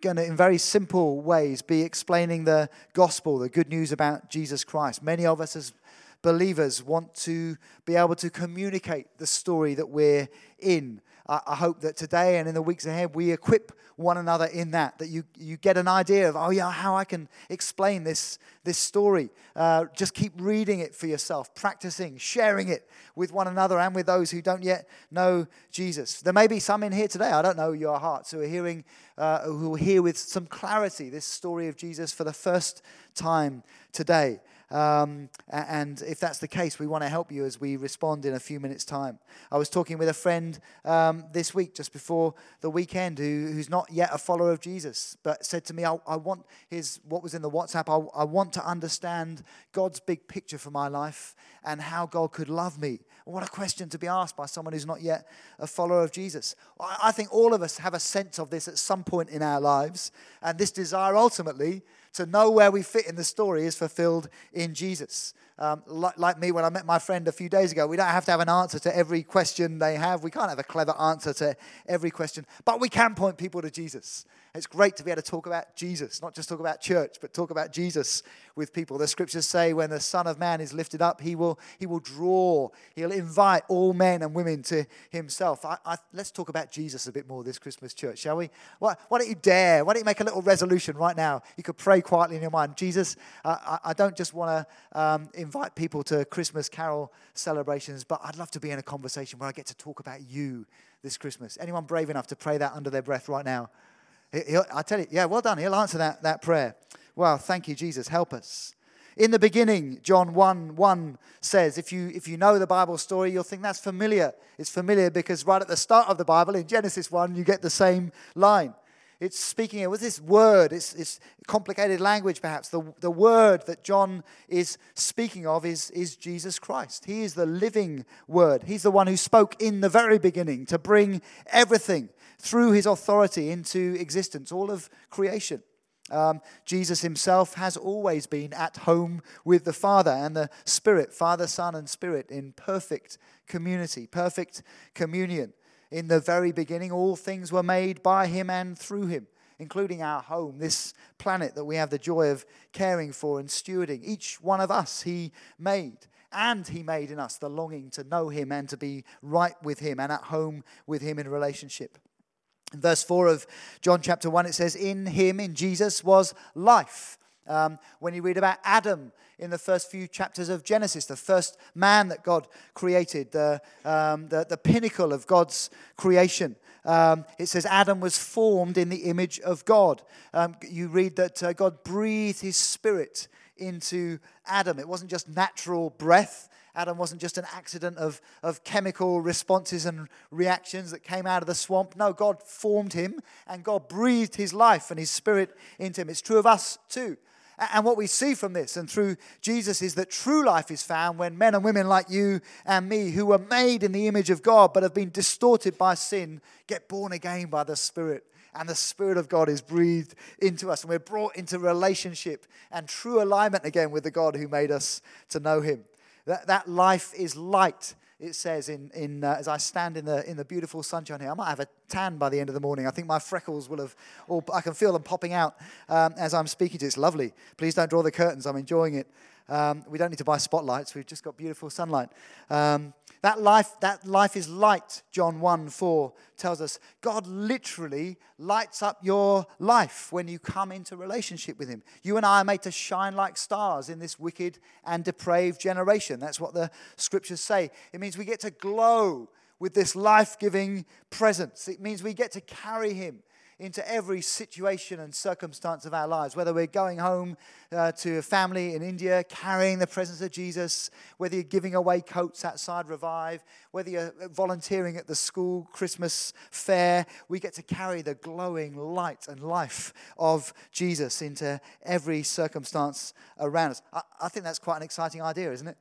going 0.02 0.18
to, 0.18 0.26
in 0.26 0.36
very 0.36 0.58
simple 0.58 1.22
ways, 1.22 1.62
be 1.62 1.82
explaining 1.82 2.44
the 2.44 2.70
gospel, 2.94 3.40
the 3.40 3.50
good 3.50 3.70
news 3.70 3.92
about 3.92 4.30
Jesus 4.30 4.64
Christ. 4.64 5.02
Many 5.02 5.26
of 5.26 5.42
us 5.42 5.56
as 5.56 5.74
believers 6.22 6.84
want 6.84 7.14
to 7.16 7.58
be 7.86 7.96
able 7.96 8.16
to 8.16 8.30
communicate 8.30 9.18
the 9.18 9.28
story 9.28 9.74
that 9.76 9.90
we're 9.90 10.30
in. 10.60 11.02
I, 11.30 11.56
hope 11.56 11.82
that 11.82 11.96
today 11.96 12.40
and 12.40 12.48
in 12.48 12.56
the 12.56 12.62
weeks 12.62 12.88
ahead 12.88 13.16
we 13.16 13.32
equip 13.32 13.72
one 13.98 14.18
another 14.18 14.46
in 14.46 14.72
that, 14.72 14.98
that 14.98 15.10
you, 15.10 15.24
you 15.38 15.58
get 15.58 15.78
an 15.78 15.88
idea 15.88 16.28
of, 16.28 16.36
oh, 16.36 16.50
yeah, 16.50 16.72
how 16.72 16.96
I 16.96 17.04
can 17.04 17.28
explain 17.50 18.04
this, 18.04 18.40
this 18.64 18.78
story. 18.78 19.30
Uh, 19.56 19.86
just 19.96 20.14
keep 20.14 20.32
reading 20.38 20.80
it 20.80 20.96
for 20.96 21.06
yourself, 21.06 21.54
practicing, 21.54 22.18
sharing 22.18 22.70
it 22.70 22.90
with 23.16 23.32
one 23.32 23.48
another 23.48 23.78
and 23.78 23.94
with 23.94 24.08
those 24.08 24.32
who 24.32 24.42
don't 24.42 24.64
yet 24.64 24.88
know 25.12 25.46
Jesus. 25.70 26.22
There 26.22 26.34
may 26.34 26.48
be 26.48 26.60
some 26.60 26.82
in 26.82 26.92
here 26.92 27.08
today, 27.08 27.30
I 27.30 27.42
don't 27.42 27.58
know 27.58 27.74
your 27.74 28.00
hearts, 28.00 28.32
who 28.32 28.42
are 28.42 28.48
hearing, 28.48 28.84
uh, 29.18 29.42
who 29.42 29.76
are 29.76 29.78
here 29.78 30.02
with 30.02 30.18
some 30.18 30.48
clarity 30.48 31.10
this 31.10 31.26
story 31.26 31.68
of 31.68 31.76
Jesus 31.76 32.12
for 32.12 32.24
the 32.24 32.34
first 32.34 32.82
time 33.14 33.64
today. 33.92 34.40
Um, 34.72 35.30
and 35.50 36.02
if 36.04 36.20
that's 36.20 36.40
the 36.40 36.48
case, 36.48 36.78
we 36.78 36.86
want 36.86 37.04
to 37.04 37.10
help 37.10 37.32
you 37.32 37.46
as 37.46 37.60
we 37.60 37.76
respond 37.76 38.26
in 38.26 38.36
a 38.36 38.40
few 38.40 38.60
minutes' 38.60 38.86
time. 38.86 39.20
I 39.52 39.58
was 39.58 39.70
talking 39.70 39.98
with 39.98 40.10
a 40.10 40.14
friend 40.14 40.60
um, 40.86 41.26
this 41.34 41.56
week, 41.56 41.74
just 41.74 41.92
before 41.92 42.36
the 42.62 42.70
weekend, 42.70 43.18
who, 43.18 43.52
who's 43.52 43.70
not 43.70 43.88
yet 43.92 44.10
a 44.14 44.18
follower 44.18 44.52
of 44.52 44.62
Jesus, 44.62 45.18
but 45.24 45.44
said 45.46 45.66
to 45.66 45.74
me, 45.74 45.86
I, 45.86 45.98
I 46.06 46.18
want 46.18 46.46
his, 46.68 47.00
what 47.08 47.24
was 47.24 47.34
in 47.34 47.42
the 47.42 47.50
WhatsApp, 47.50 47.90
I, 47.90 48.22
I 48.22 48.24
want 48.26 48.54
to 48.54 48.66
understand 48.66 49.44
God's 49.72 50.00
big 50.00 50.28
picture 50.28 50.58
for 50.58 50.72
my 50.72 50.88
life 50.88 51.36
and 51.64 51.82
how 51.82 52.06
God 52.06 52.32
could 52.32 52.50
love 52.50 52.80
me. 52.80 53.00
What 53.26 53.44
a 53.44 53.48
question 53.48 53.90
to 53.90 54.00
be 54.00 54.08
asked 54.08 54.36
by 54.36 54.46
someone 54.48 54.74
who's 54.74 54.86
not 54.86 55.02
yet 55.02 55.28
a 55.60 55.68
follower 55.68 56.04
of 56.04 56.12
Jesus. 56.12 56.56
I 56.80 57.12
think 57.12 57.32
all 57.32 57.54
of 57.54 57.62
us 57.62 57.78
have 57.78 57.94
a 57.94 58.00
sense 58.00 58.40
of 58.40 58.50
this 58.50 58.68
at 58.68 58.78
some 58.78 59.04
point 59.04 59.30
in 59.30 59.44
our 59.44 59.62
lives, 59.62 60.12
and 60.42 60.58
this 60.58 60.72
desire 60.72 61.16
ultimately 61.16 61.84
to 62.14 62.26
know 62.26 62.50
where 62.50 62.72
we 62.72 62.82
fit 62.82 63.08
in 63.08 63.16
the 63.16 63.24
story 63.24 63.66
is 63.66 63.76
fulfilled 63.76 64.30
in 64.54 64.74
Jesus. 64.74 65.34
Um, 65.60 65.84
like, 65.88 66.18
like, 66.18 66.40
me, 66.40 66.52
when 66.52 66.64
I 66.64 66.70
met 66.70 66.86
my 66.86 67.00
friend 67.00 67.28
a 67.28 67.34
few 67.34 67.50
days 67.50 67.74
ago, 67.74 67.86
we 67.86 67.98
don't 67.98 68.08
have 68.08 68.24
to 68.26 68.32
have 68.32 68.40
an 68.40 68.48
answer 68.48 68.80
to 68.80 68.96
every 68.96 69.24
question 69.24 69.78
they 69.78 69.96
have. 69.96 70.24
We 70.24 70.32
can't 70.32 70.50
have 70.50 70.58
a 70.58 70.64
clever 70.64 70.96
answer 71.00 71.34
to 71.34 71.56
every 71.86 72.12
question, 72.12 72.46
but 72.64 72.80
we 72.80 72.88
can 72.88 73.14
point 73.14 73.38
people 73.38 73.62
to 73.62 73.70
Jesus. 73.70 74.26
It's 74.56 74.66
great 74.66 74.96
to 74.96 75.04
be 75.04 75.12
able 75.12 75.22
to 75.22 75.30
talk 75.30 75.46
about 75.46 75.76
Jesus, 75.76 76.24
not 76.24 76.34
just 76.34 76.50
talk 76.50 76.60
about 76.60 76.82
church, 76.82 77.18
but 77.22 77.34
talk 77.34 77.52
about 77.52 77.72
Jesus 77.72 78.24
with 78.56 78.74
people. 78.74 78.98
The 78.98 79.08
scriptures 79.08 79.46
say 79.46 79.74
when 79.74 79.92
the 79.92 80.00
Son 80.00 80.26
of 80.26 80.40
Man 80.40 80.60
is 80.60 80.74
lifted 80.74 81.04
up, 81.04 81.22
he 81.22 81.36
will, 81.36 81.60
he 81.78 81.86
will 81.86 82.00
draw, 82.00 82.70
he'll 82.96 83.12
invite 83.12 83.62
all 83.68 83.94
men 83.94 84.24
and 84.24 84.34
women 84.34 84.64
to 84.64 84.88
himself. 85.12 85.66
I, 85.66 85.78
I, 85.86 85.98
let's 86.14 86.32
talk 86.32 86.50
about 86.50 86.72
Jesus 86.72 87.06
a 87.06 87.12
bit 87.12 87.28
more 87.28 87.44
this 87.44 87.60
Christmas 87.60 87.94
church, 87.94 88.20
shall 88.20 88.38
we? 88.38 88.50
Why, 88.80 88.96
why, 89.10 89.20
don't 89.20 89.30
you 89.30 89.36
dare? 89.36 89.86
Why 89.86 89.94
don't 89.94 90.02
you 90.02 90.06
make 90.06 90.20
a 90.20 90.24
little 90.24 90.42
resolution 90.42 90.98
right 90.98 91.16
now? 91.16 91.44
You 91.56 91.64
could 91.64 91.78
pray 91.78 92.02
quietly 92.02 92.36
in 92.36 92.42
your 92.42 92.52
mind. 92.52 92.76
Jesus, 92.76 93.18
uh, 93.46 93.56
I, 93.62 93.92
I, 93.92 93.94
don't 93.94 94.16
just 94.16 94.34
want 94.34 94.68
to 94.94 95.00
um, 95.00 95.30
invite 95.50 95.74
people 95.74 96.04
to 96.04 96.24
Christmas 96.26 96.70
carol 96.70 97.12
celebrations, 97.34 98.04
but 98.04 98.22
I'd 98.24 98.38
love 98.38 98.52
to 98.52 98.60
be 98.60 98.70
in 98.70 98.78
a 98.78 98.84
conversation 98.84 99.40
where 99.40 99.50
I 99.50 99.52
get 99.52 99.66
to 99.66 99.76
talk 99.78 100.00
about 100.00 100.30
you 100.30 100.68
this 101.02 101.18
Christmas. 101.18 101.58
Anyone 101.60 101.86
brave 101.86 102.12
enough 102.12 102.28
to 102.28 102.36
pray 102.36 102.60
that 102.60 102.74
under 102.74 102.92
their 102.92 103.02
breath 103.02 103.28
right 103.28 103.44
now? 103.44 103.72
He'll, 104.32 104.64
I 104.72 104.84
tell 104.84 105.00
you, 105.00 105.08
yeah, 105.10 105.26
well 105.26 105.42
done. 105.42 105.58
He'll 105.58 105.74
answer 105.74 105.98
that, 105.98 106.22
that 106.22 106.44
prayer. 106.44 106.76
Well, 107.16 107.40
thank 107.40 107.68
you, 107.68 107.74
Jesus. 107.74 108.10
Help 108.10 108.32
us. 108.32 108.76
In 109.18 109.32
the 109.32 109.40
beginning, 109.40 110.02
John 110.04 110.36
1 110.36 110.76
1 110.76 111.18
says, 111.42 111.80
if 111.80 111.92
you, 111.92 112.12
if 112.14 112.28
you 112.28 112.38
know 112.38 112.60
the 112.60 112.68
Bible 112.68 113.00
story, 113.00 113.32
you'll 113.32 113.42
think 113.42 113.64
that's 113.64 113.80
familiar. 113.80 114.34
It's 114.60 114.70
familiar 114.70 115.10
because 115.10 115.48
right 115.48 115.64
at 115.64 115.68
the 115.68 115.76
start 115.76 116.10
of 116.10 116.20
the 116.20 116.26
Bible, 116.26 116.58
in 116.58 116.68
Genesis 116.68 117.10
1, 117.10 117.36
you 117.36 117.44
get 117.44 117.64
the 117.64 117.72
same 117.72 118.12
line. 118.36 118.76
It's 119.20 119.38
speaking 119.38 119.82
it 119.82 119.90
with 119.90 120.00
this 120.00 120.22
word, 120.22 120.72
it's, 120.72 120.94
it's 120.94 121.20
complicated 121.46 122.00
language 122.00 122.42
perhaps. 122.42 122.70
The, 122.70 122.94
the 123.02 123.12
word 123.12 123.66
that 123.66 123.84
John 123.84 124.24
is 124.48 124.78
speaking 124.94 125.46
of 125.46 125.66
is, 125.66 125.90
is 125.92 126.16
Jesus 126.16 126.58
Christ. 126.58 127.04
He 127.06 127.24
is 127.24 127.34
the 127.34 127.46
living 127.46 128.06
word. 128.28 128.64
He's 128.64 128.84
the 128.84 128.92
one 128.92 129.08
who 129.08 129.18
spoke 129.18 129.62
in 129.62 129.82
the 129.82 129.90
very 129.90 130.20
beginning 130.20 130.66
to 130.68 130.80
bring 130.80 131.22
everything 131.48 132.10
through 132.38 132.72
his 132.72 132.86
authority 132.86 133.50
into 133.50 133.98
existence, 134.00 134.54
all 134.54 134.72
of 134.72 134.90
creation. 135.10 135.64
Um, 136.12 136.42
Jesus 136.66 137.02
himself 137.02 137.56
has 137.56 137.78
always 137.78 138.26
been 138.26 138.54
at 138.54 138.78
home 138.78 139.22
with 139.44 139.66
the 139.66 139.74
Father 139.74 140.12
and 140.12 140.36
the 140.36 140.50
Spirit, 140.66 141.14
Father, 141.14 141.46
Son, 141.46 141.76
and 141.76 141.90
Spirit 141.90 142.32
in 142.32 142.54
perfect 142.54 143.18
community, 143.48 144.08
perfect 144.08 144.64
communion. 144.94 145.54
In 145.92 146.08
the 146.08 146.20
very 146.20 146.52
beginning, 146.52 146.92
all 146.92 147.16
things 147.16 147.52
were 147.52 147.64
made 147.64 148.04
by 148.04 148.28
him 148.28 148.50
and 148.50 148.78
through 148.78 149.08
him, 149.08 149.28
including 149.58 150.04
our 150.04 150.22
home, 150.22 150.60
this 150.60 150.94
planet 151.18 151.56
that 151.56 151.66
we 151.66 151.78
have 151.78 151.90
the 151.90 151.98
joy 151.98 152.30
of 152.30 152.46
caring 152.74 153.12
for 153.12 153.40
and 153.40 153.50
stewarding. 153.50 154.02
Each 154.04 154.40
one 154.42 154.62
of 154.62 154.70
us 154.70 155.02
he 155.02 155.32
made. 155.58 155.98
And 156.32 156.68
he 156.68 156.84
made 156.84 157.10
in 157.10 157.20
us 157.20 157.38
the 157.38 157.50
longing 157.50 157.90
to 157.92 158.04
know 158.04 158.30
him 158.30 158.52
and 158.52 158.70
to 158.70 158.78
be 158.78 159.04
right 159.24 159.56
with 159.64 159.80
him 159.80 160.00
and 160.00 160.12
at 160.12 160.22
home 160.26 160.64
with 160.86 161.02
him 161.02 161.18
in 161.18 161.28
relationship. 161.28 161.98
In 162.72 162.82
verse 162.82 163.04
4 163.04 163.28
of 163.28 163.48
John 163.82 164.02
chapter 164.02 164.30
1, 164.30 164.46
it 164.46 164.54
says, 164.54 164.76
In 164.76 165.08
him, 165.08 165.40
in 165.40 165.56
Jesus, 165.56 166.04
was 166.04 166.36
life. 166.54 167.18
Um, 167.48 167.80
when 168.00 168.14
you 168.14 168.22
read 168.22 168.38
about 168.38 168.60
Adam 168.64 169.12
in 169.40 169.50
the 169.50 169.58
first 169.58 169.90
few 169.90 170.08
chapters 170.08 170.50
of 170.50 170.64
Genesis, 170.64 171.06
the 171.06 171.16
first 171.16 171.58
man 171.74 172.10
that 172.10 172.24
God 172.24 172.48
created, 172.74 173.32
the, 173.32 173.62
um, 173.86 174.28
the, 174.28 174.46
the, 174.48 174.58
pinnacle 174.58 175.14
of 175.14 175.26
God's 175.26 175.70
creation. 175.96 176.56
Um, 176.86 177.26
it 177.38 177.48
says 177.48 177.66
Adam 177.66 178.00
was 178.00 178.18
formed 178.18 178.78
in 178.78 178.90
the 178.90 179.04
image 179.04 179.40
of 179.40 179.66
God. 179.66 180.02
Um, 180.34 180.56
you 180.70 180.88
read 180.88 181.16
that 181.16 181.42
uh, 181.42 181.54
God 181.54 181.84
breathed 181.84 182.42
his 182.42 182.58
spirit 182.58 183.28
into 183.58 184.20
Adam. 184.46 184.80
It 184.80 184.88
wasn't 184.88 185.10
just 185.10 185.30
natural 185.30 185.90
breath, 185.92 186.50
Adam 186.76 186.98
wasn't 186.98 187.20
just 187.20 187.38
an 187.38 187.46
accident 187.54 187.98
of, 187.98 188.22
of 188.44 188.64
chemical 188.64 189.22
responses 189.22 189.86
and 189.86 190.08
reactions 190.32 190.92
that 190.92 191.04
came 191.04 191.26
out 191.26 191.42
of 191.42 191.48
the 191.48 191.56
swamp. 191.56 191.96
No, 191.96 192.14
God 192.14 192.42
formed 192.42 192.94
him 192.94 193.20
and 193.48 193.64
God 193.64 193.90
breathed 193.90 194.36
his 194.36 194.54
life 194.54 194.90
and 194.90 195.00
his 195.00 195.10
spirit 195.10 195.56
into 195.78 196.02
him. 196.02 196.10
It's 196.10 196.22
true 196.22 196.38
of 196.38 196.46
us 196.46 196.78
too. 196.88 197.18
And 197.60 197.84
what 197.84 197.98
we 197.98 198.08
see 198.08 198.36
from 198.36 198.54
this 198.54 198.78
and 198.78 198.90
through 198.90 199.18
Jesus 199.42 199.82
is 199.82 199.96
that 199.96 200.10
true 200.10 200.46
life 200.46 200.72
is 200.72 200.82
found 200.82 201.20
when 201.20 201.38
men 201.38 201.56
and 201.56 201.64
women 201.64 201.88
like 201.88 202.10
you 202.10 202.40
and 202.66 202.88
me, 202.88 203.12
who 203.12 203.26
were 203.26 203.38
made 203.38 203.84
in 203.84 203.92
the 203.92 204.08
image 204.08 204.30
of 204.30 204.42
God 204.42 204.74
but 204.74 204.84
have 204.84 204.94
been 204.94 205.12
distorted 205.12 205.78
by 205.78 205.96
sin, 205.96 206.42
get 206.68 206.88
born 206.88 207.12
again 207.12 207.48
by 207.48 207.66
the 207.66 207.76
Spirit. 207.76 208.24
And 208.56 208.68
the 208.68 208.76
Spirit 208.76 209.18
of 209.18 209.30
God 209.30 209.50
is 209.50 209.62
breathed 209.62 210.16
into 210.40 210.72
us, 210.72 210.84
and 210.84 210.90
we're 210.90 211.00
brought 211.00 211.36
into 211.36 211.60
relationship 211.60 212.46
and 212.72 212.88
true 212.88 213.22
alignment 213.22 213.66
again 213.66 213.92
with 213.92 214.04
the 214.04 214.12
God 214.12 214.36
who 214.36 214.48
made 214.48 214.72
us 214.72 215.02
to 215.30 215.40
know 215.40 215.62
Him. 215.62 215.84
That, 216.26 216.48
that 216.48 216.68
life 216.70 217.14
is 217.14 217.36
light, 217.36 217.94
it 218.20 218.36
says, 218.36 218.68
in, 218.68 218.92
in, 218.94 219.24
uh, 219.24 219.38
as 219.40 219.48
I 219.48 219.58
stand 219.58 219.96
in 219.96 220.04
the, 220.04 220.30
in 220.30 220.36
the 220.36 220.44
beautiful 220.44 220.84
sunshine 220.84 221.22
here. 221.22 221.32
I 221.32 221.34
might 221.34 221.50
have 221.50 221.62
a 221.62 221.68
tan 221.88 222.18
by 222.18 222.30
the 222.30 222.40
end 222.40 222.50
of 222.50 222.54
the 222.54 222.60
morning. 222.60 222.86
I 222.86 222.92
think 222.92 223.08
my 223.08 223.20
freckles 223.20 223.70
will 223.70 223.80
have, 223.80 223.96
or 224.28 224.44
I 224.54 224.60
can 224.62 224.74
feel 224.74 224.92
them 224.92 225.04
popping 225.04 225.32
out 225.32 225.56
um, 225.88 226.14
as 226.18 226.34
I'm 226.34 226.48
speaking 226.48 226.80
to 226.80 226.86
you. 226.86 226.88
It's 226.88 226.98
lovely. 226.98 227.34
Please 227.56 227.76
don't 227.76 227.90
draw 227.90 228.04
the 228.04 228.12
curtains. 228.12 228.46
I'm 228.46 228.58
enjoying 228.58 228.96
it. 228.96 229.08
Um, 229.48 229.84
we 229.88 229.98
don't 229.98 230.10
need 230.12 230.18
to 230.18 230.26
buy 230.26 230.38
spotlights. 230.38 230.94
We've 230.94 231.06
just 231.06 231.24
got 231.24 231.38
beautiful 231.38 231.70
sunlight. 231.70 232.10
Um, 232.50 232.94
that 233.22 233.42
life, 233.42 233.76
that 233.82 234.06
life 234.06 234.38
is 234.38 234.48
light, 234.48 235.04
John 235.12 235.40
1 235.40 235.70
4 235.70 236.14
tells 236.38 236.62
us. 236.62 236.80
God 237.02 237.28
literally 237.28 238.18
lights 238.38 238.82
up 238.82 238.98
your 239.02 239.46
life 239.60 240.12
when 240.12 240.28
you 240.28 240.40
come 240.40 240.72
into 240.72 240.96
relationship 240.96 241.60
with 241.60 241.70
Him. 241.70 241.84
You 242.02 242.18
and 242.18 242.26
I 242.26 242.42
are 242.42 242.46
made 242.46 242.62
to 242.64 242.72
shine 242.72 243.16
like 243.16 243.38
stars 243.38 243.90
in 243.90 244.00
this 244.00 244.20
wicked 244.20 244.60
and 244.86 245.04
depraved 245.04 245.60
generation. 245.60 246.20
That's 246.20 246.40
what 246.40 246.54
the 246.54 246.72
scriptures 246.96 247.42
say. 247.42 247.72
It 247.92 248.00
means 248.00 248.18
we 248.18 248.26
get 248.26 248.40
to 248.42 248.52
glow 248.52 249.30
with 249.60 249.74
this 249.74 249.94
life 249.94 250.40
giving 250.40 250.86
presence, 251.10 251.68
it 251.68 251.82
means 251.82 252.02
we 252.02 252.14
get 252.14 252.32
to 252.32 252.42
carry 252.42 252.94
Him 252.94 253.20
into 253.60 253.88
every 253.92 254.22
situation 254.22 255.02
and 255.02 255.14
circumstance 255.14 255.86
of 255.86 255.94
our 255.94 256.08
lives, 256.08 256.36
whether 256.36 256.54
we're 256.54 256.66
going 256.66 256.98
home 256.98 257.36
uh, 257.74 257.92
to 257.92 258.18
a 258.18 258.22
family 258.22 258.74
in 258.74 258.82
India 258.82 259.24
carrying 259.26 259.80
the 259.80 259.88
presence 259.88 260.22
of 260.22 260.32
Jesus, 260.32 260.90
whether 261.18 261.36
you're 261.36 261.44
giving 261.44 261.76
away 261.76 262.00
coats 262.00 262.46
outside 262.46 262.88
Revive, 262.88 263.44
whether 263.72 263.90
you're 263.90 264.14
volunteering 264.32 264.96
at 264.96 265.08
the 265.08 265.16
school 265.16 265.68
Christmas 265.74 266.32
fair, 266.52 267.06
we 267.28 267.40
get 267.40 267.54
to 267.54 267.64
carry 267.64 268.02
the 268.02 268.16
glowing 268.16 268.76
light 268.76 269.28
and 269.28 269.42
life 269.42 269.94
of 270.18 270.54
Jesus 270.72 271.22
into 271.22 271.60
every 271.84 272.24
circumstance 272.24 273.14
around 273.40 273.72
us. 273.72 273.82
I, 273.92 274.02
I 274.22 274.30
think 274.30 274.46
that's 274.46 274.60
quite 274.60 274.78
an 274.78 274.84
exciting 274.84 275.22
idea, 275.22 275.52
isn't 275.52 275.68
it? 275.68 275.78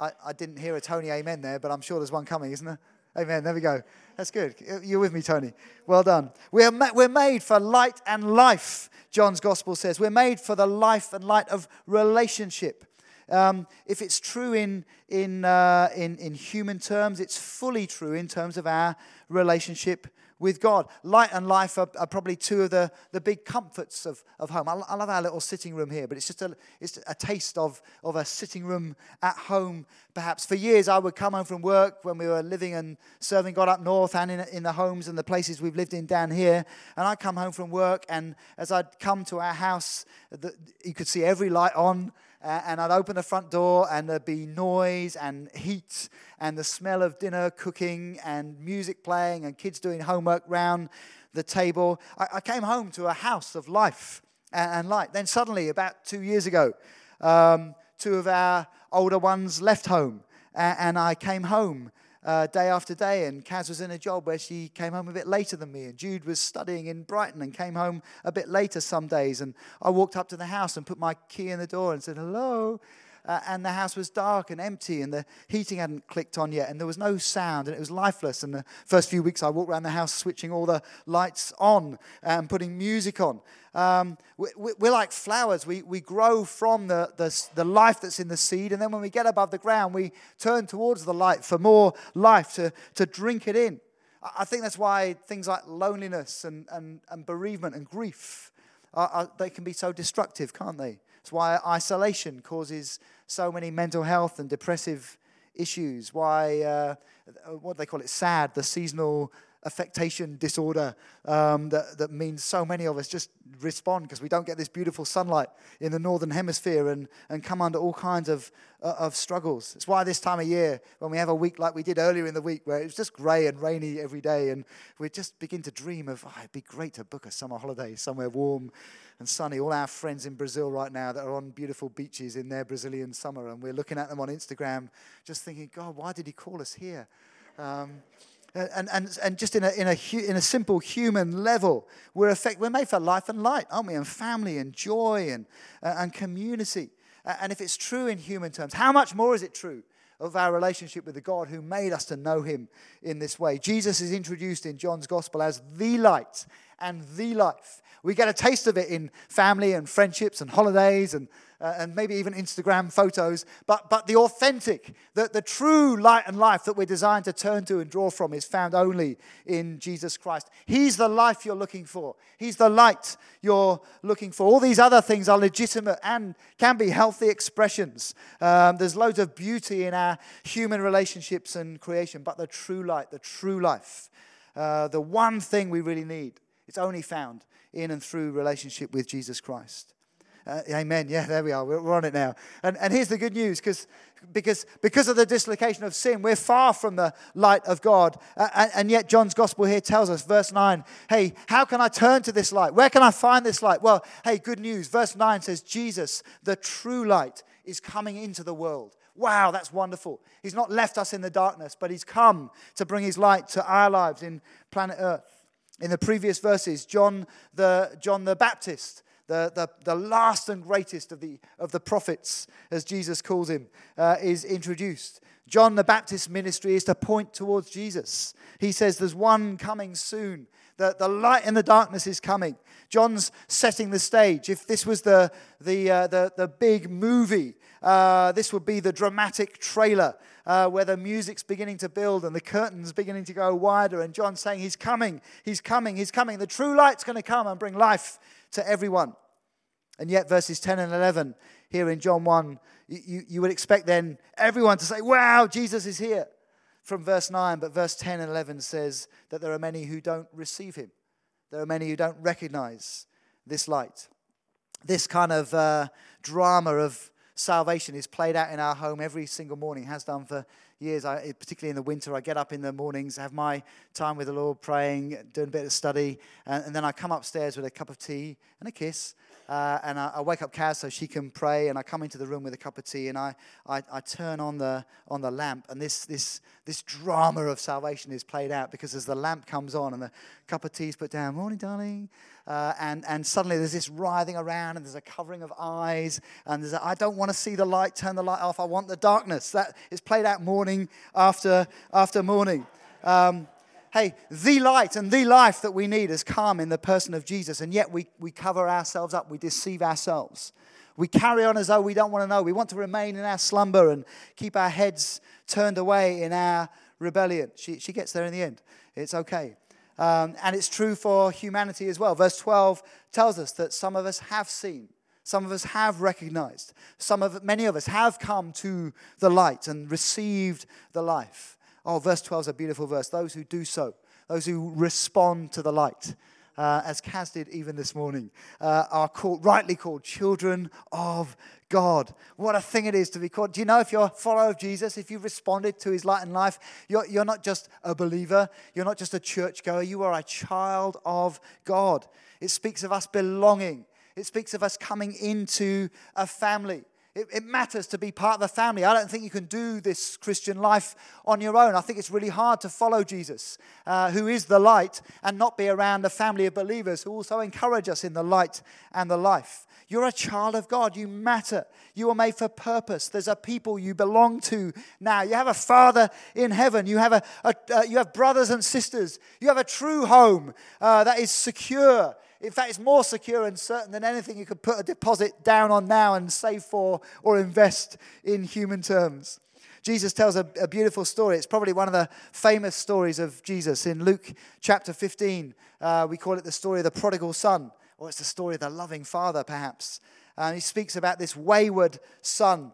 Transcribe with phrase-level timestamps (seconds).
[0.00, 2.66] I, I didn't hear a Tony amen there, but I'm sure there's one coming, isn't
[2.66, 2.80] there?
[3.18, 3.42] Amen.
[3.42, 3.82] There we go.
[4.16, 4.54] That's good.
[4.84, 5.52] You're with me, Tony.
[5.86, 6.30] Well done.
[6.52, 9.98] We're, ma- we're made for light and life, John's gospel says.
[9.98, 12.84] We're made for the life and light of relationship.
[13.28, 18.28] Um, if it's true in, in, uh, in, in human terms, it's fully true in
[18.28, 18.94] terms of our
[19.28, 20.06] relationship
[20.40, 20.88] with God.
[21.04, 24.68] Light and life are, are probably two of the, the big comforts of, of home.
[24.68, 27.58] I, I, love our little sitting room here, but it's just a, it's a taste
[27.58, 30.46] of, of a sitting room at home, perhaps.
[30.46, 33.68] For years, I would come home from work when we were living and serving God
[33.68, 36.64] up north and in, in the homes and the places we've lived in down here.
[36.96, 40.54] And I'd come home from work, and as I'd come to our house, the,
[40.84, 44.46] you could see every light on and I'd open the front door, and there'd be
[44.46, 50.00] noise and heat and the smell of dinner cooking and music playing and kids doing
[50.00, 50.88] homework round
[51.34, 52.00] the table.
[52.18, 55.12] I, I came home to a house of life and, and light.
[55.12, 56.72] Then suddenly, about two years ago,
[57.20, 60.22] um, two of our older ones left home,
[60.54, 61.92] and, and I came home
[62.24, 63.26] uh, day after day.
[63.26, 65.84] And Kaz was in a job where she came home a bit later than me.
[65.84, 69.40] And Jude was studying in Brighton and came home a bit later some days.
[69.40, 72.02] And I walked up to the house and put my key in the door and
[72.02, 72.80] said, hello.
[73.26, 76.70] Uh, and the house was dark and empty, and the heating hadn't clicked on yet,
[76.70, 78.42] and there was no sound, and it was lifeless.
[78.42, 81.98] And the first few weeks, I walked around the house switching all the lights on
[82.22, 83.40] and putting music on.
[83.74, 85.66] Um, we, are like flowers.
[85.66, 89.02] We, we grow from the, the, the life that's in the seed, and then when
[89.02, 93.06] we get above the ground, we turn towards the light for more life to, to
[93.06, 93.80] drink it in.
[94.36, 98.52] I think that's why things like loneliness and, and, and bereavement and grief,
[98.92, 100.98] are, are, they can be so destructive, can't they?
[101.30, 105.16] It's why isolation causes so many mental health and depressive
[105.54, 106.12] issues.
[106.12, 106.96] Why, uh,
[107.60, 109.32] what do they call it, SAD, the seasonal
[109.64, 110.94] affectation disorder
[111.26, 114.68] um, that, that means so many of us just respond because we don't get this
[114.68, 115.48] beautiful sunlight
[115.80, 118.50] in the northern hemisphere and, and come under all kinds of,
[118.82, 119.74] uh, of struggles.
[119.76, 122.26] It's why this time of year, when we have a week like we did earlier
[122.26, 124.64] in the week, where it was just grey and rainy every day, and
[124.98, 127.94] we just begin to dream of, oh, it'd be great to book a summer holiday
[127.96, 128.70] somewhere warm
[129.18, 129.60] and sunny.
[129.60, 133.12] All our friends in Brazil right now that are on beautiful beaches in their Brazilian
[133.12, 134.88] summer, and we're looking at them on Instagram,
[135.24, 137.06] just thinking, God, why did He call us here?
[137.58, 138.02] Um,
[138.54, 142.58] and, and, and just in a, in, a, in a simple human level, we're, effect,
[142.58, 143.94] we're made for life and light, aren't we?
[143.94, 145.46] And family and joy and,
[145.82, 146.90] uh, and community.
[147.24, 149.82] And if it's true in human terms, how much more is it true
[150.18, 152.68] of our relationship with the God who made us to know him
[153.02, 153.58] in this way?
[153.58, 156.46] Jesus is introduced in John's gospel as the light
[156.80, 157.82] and the life.
[158.02, 161.28] We get a taste of it in family and friendships and holidays and
[161.60, 166.38] uh, and maybe even Instagram photos, but, but the authentic, the, the true light and
[166.38, 170.16] life that we're designed to turn to and draw from is found only in Jesus
[170.16, 170.48] Christ.
[170.64, 174.46] He's the life you're looking for, He's the light you're looking for.
[174.46, 178.14] All these other things are legitimate and can be healthy expressions.
[178.40, 183.10] Um, there's loads of beauty in our human relationships and creation, but the true light,
[183.10, 184.08] the true life,
[184.56, 189.08] uh, the one thing we really need, it's only found in and through relationship with
[189.08, 189.92] Jesus Christ.
[190.46, 191.08] Uh, amen.
[191.08, 191.64] Yeah, there we are.
[191.64, 192.36] We're, we're on it now.
[192.62, 193.88] And, and here's the good news because
[194.32, 198.18] because, because of the dislocation of sin, we're far from the light of God.
[198.36, 201.88] Uh, and, and, yet, John's gospel here tells us, verse 9, hey, how can I
[201.88, 202.72] turn to this light?
[202.72, 203.82] Where can I find this light?
[203.82, 204.86] Well, hey, good news.
[204.86, 208.94] Verse 9 says, Jesus, the true light, is coming into the world.
[209.16, 210.20] Wow, that's wonderful.
[210.40, 213.66] He's not left us in the darkness, but He's come to bring His light to
[213.66, 215.39] our lives in planet Earth.
[215.80, 221.12] In the previous verses, John the, John the Baptist the, the, the last and greatest
[221.12, 225.20] of the, of the prophets, as Jesus calls him, uh, is introduced.
[225.46, 228.34] John the Baptist's ministry is to point towards Jesus.
[228.58, 230.48] He says there's one coming soon.
[230.78, 232.56] The, the light in the darkness is coming.
[232.88, 234.48] John's setting the stage.
[234.48, 238.92] If this was the, the, uh, the, the big movie, uh, this would be the
[238.92, 240.16] dramatic trailer
[240.50, 244.00] uh, where the music's beginning to build and the curtains beginning to go wider.
[244.00, 246.38] And John's saying, He's coming, He's coming, He's coming.
[246.38, 248.18] The true light's going to come and bring life
[248.52, 249.14] to everyone.
[250.00, 251.36] And yet, verses 10 and 11
[251.68, 255.98] here in John 1, you, you would expect then everyone to say, Wow, Jesus is
[255.98, 256.26] here
[256.82, 257.60] from verse 9.
[257.60, 260.90] But verse 10 and 11 says that there are many who don't receive him,
[261.52, 263.06] there are many who don't recognize
[263.46, 264.08] this light.
[264.84, 265.90] This kind of uh,
[266.22, 270.44] drama of salvation is played out in our home every single morning, has done for
[270.78, 273.62] years, I, particularly in the winter, I get up in the mornings, have my
[273.94, 277.12] time with the Lord, praying, doing a bit of study, and, and then I come
[277.12, 279.14] upstairs with a cup of tea and a kiss.
[279.48, 282.18] Uh, and I, I, wake up Kaz so she can pray, and I come into
[282.18, 283.34] the room with a cup of tea, and I,
[283.66, 286.40] I, I turn on the, on the lamp, and this, this,
[286.70, 290.10] this drama of salvation is played out because as the lamp comes on and the
[290.46, 292.08] cup of tea is put down, morning, darling,
[292.46, 296.62] uh, and, and suddenly there's this writhing around and there's a covering of eyes and
[296.62, 298.94] there's I don't want to see the light, turn the light off, I want the
[298.94, 299.50] darkness.
[299.50, 302.64] That is played out morning after, after morning.
[303.02, 303.48] Um,
[303.92, 307.24] hey, the light and the life that we need has come in the person of
[307.24, 310.52] Jesus, and yet we, we cover ourselves up, we deceive ourselves.
[311.00, 312.42] We carry on as though we don't want to know.
[312.42, 314.04] We want to remain in our slumber and
[314.36, 317.52] keep our heads turned away in our rebellion.
[317.56, 318.60] She, she gets there in the end.
[318.94, 319.56] It's okay.
[319.98, 322.14] Um, and it's true for humanity as well.
[322.14, 322.82] Verse 12
[323.12, 324.90] tells us that some of us have seen,
[325.22, 329.68] some of us have recognized, some of many of us have come to the light
[329.68, 331.56] and received the life.
[331.86, 333.08] Oh, verse 12 is a beautiful verse.
[333.08, 333.94] Those who do so,
[334.28, 336.14] those who respond to the light,
[336.56, 341.36] uh, as Kaz did even this morning, uh, are called, rightly called children of
[341.68, 342.12] God.
[342.36, 343.52] What a thing it is to be called.
[343.52, 346.22] Do you know if you're a follower of Jesus, if you've responded to his light
[346.22, 346.58] and life,
[346.88, 350.96] you're, you're not just a believer, you're not just a churchgoer, you are a child
[351.04, 352.06] of God.
[352.40, 353.86] It speaks of us belonging,
[354.16, 356.82] it speaks of us coming into a family.
[357.12, 358.84] It, it, matters to be part of the family.
[358.84, 360.94] I don't think you can do this Christian life
[361.26, 361.74] on your own.
[361.74, 365.58] I think it's really hard to follow Jesus, uh, who is the light, and not
[365.58, 369.16] be around a family of believers who also encourage us in the light and the
[369.16, 369.66] life.
[369.88, 370.96] You're a child of God.
[370.96, 371.66] You matter.
[371.96, 373.08] You are made for purpose.
[373.08, 375.22] There's a people you belong to now.
[375.22, 376.86] You have a father in heaven.
[376.86, 379.18] You have, a, a uh, you have brothers and sisters.
[379.40, 382.14] You have a true home uh, that is secure.
[382.40, 385.70] In fact, it's more secure and certain than anything you could put a deposit down
[385.70, 389.40] on now and save for or invest in human terms.
[389.82, 391.36] Jesus tells a, a, beautiful story.
[391.36, 393.86] It's probably one of the famous stories of Jesus.
[393.86, 398.08] In Luke chapter 15, uh, we call it the story of the prodigal son or
[398.08, 400.00] it's the story of the loving father, perhaps.
[400.36, 402.72] And he speaks about this wayward son.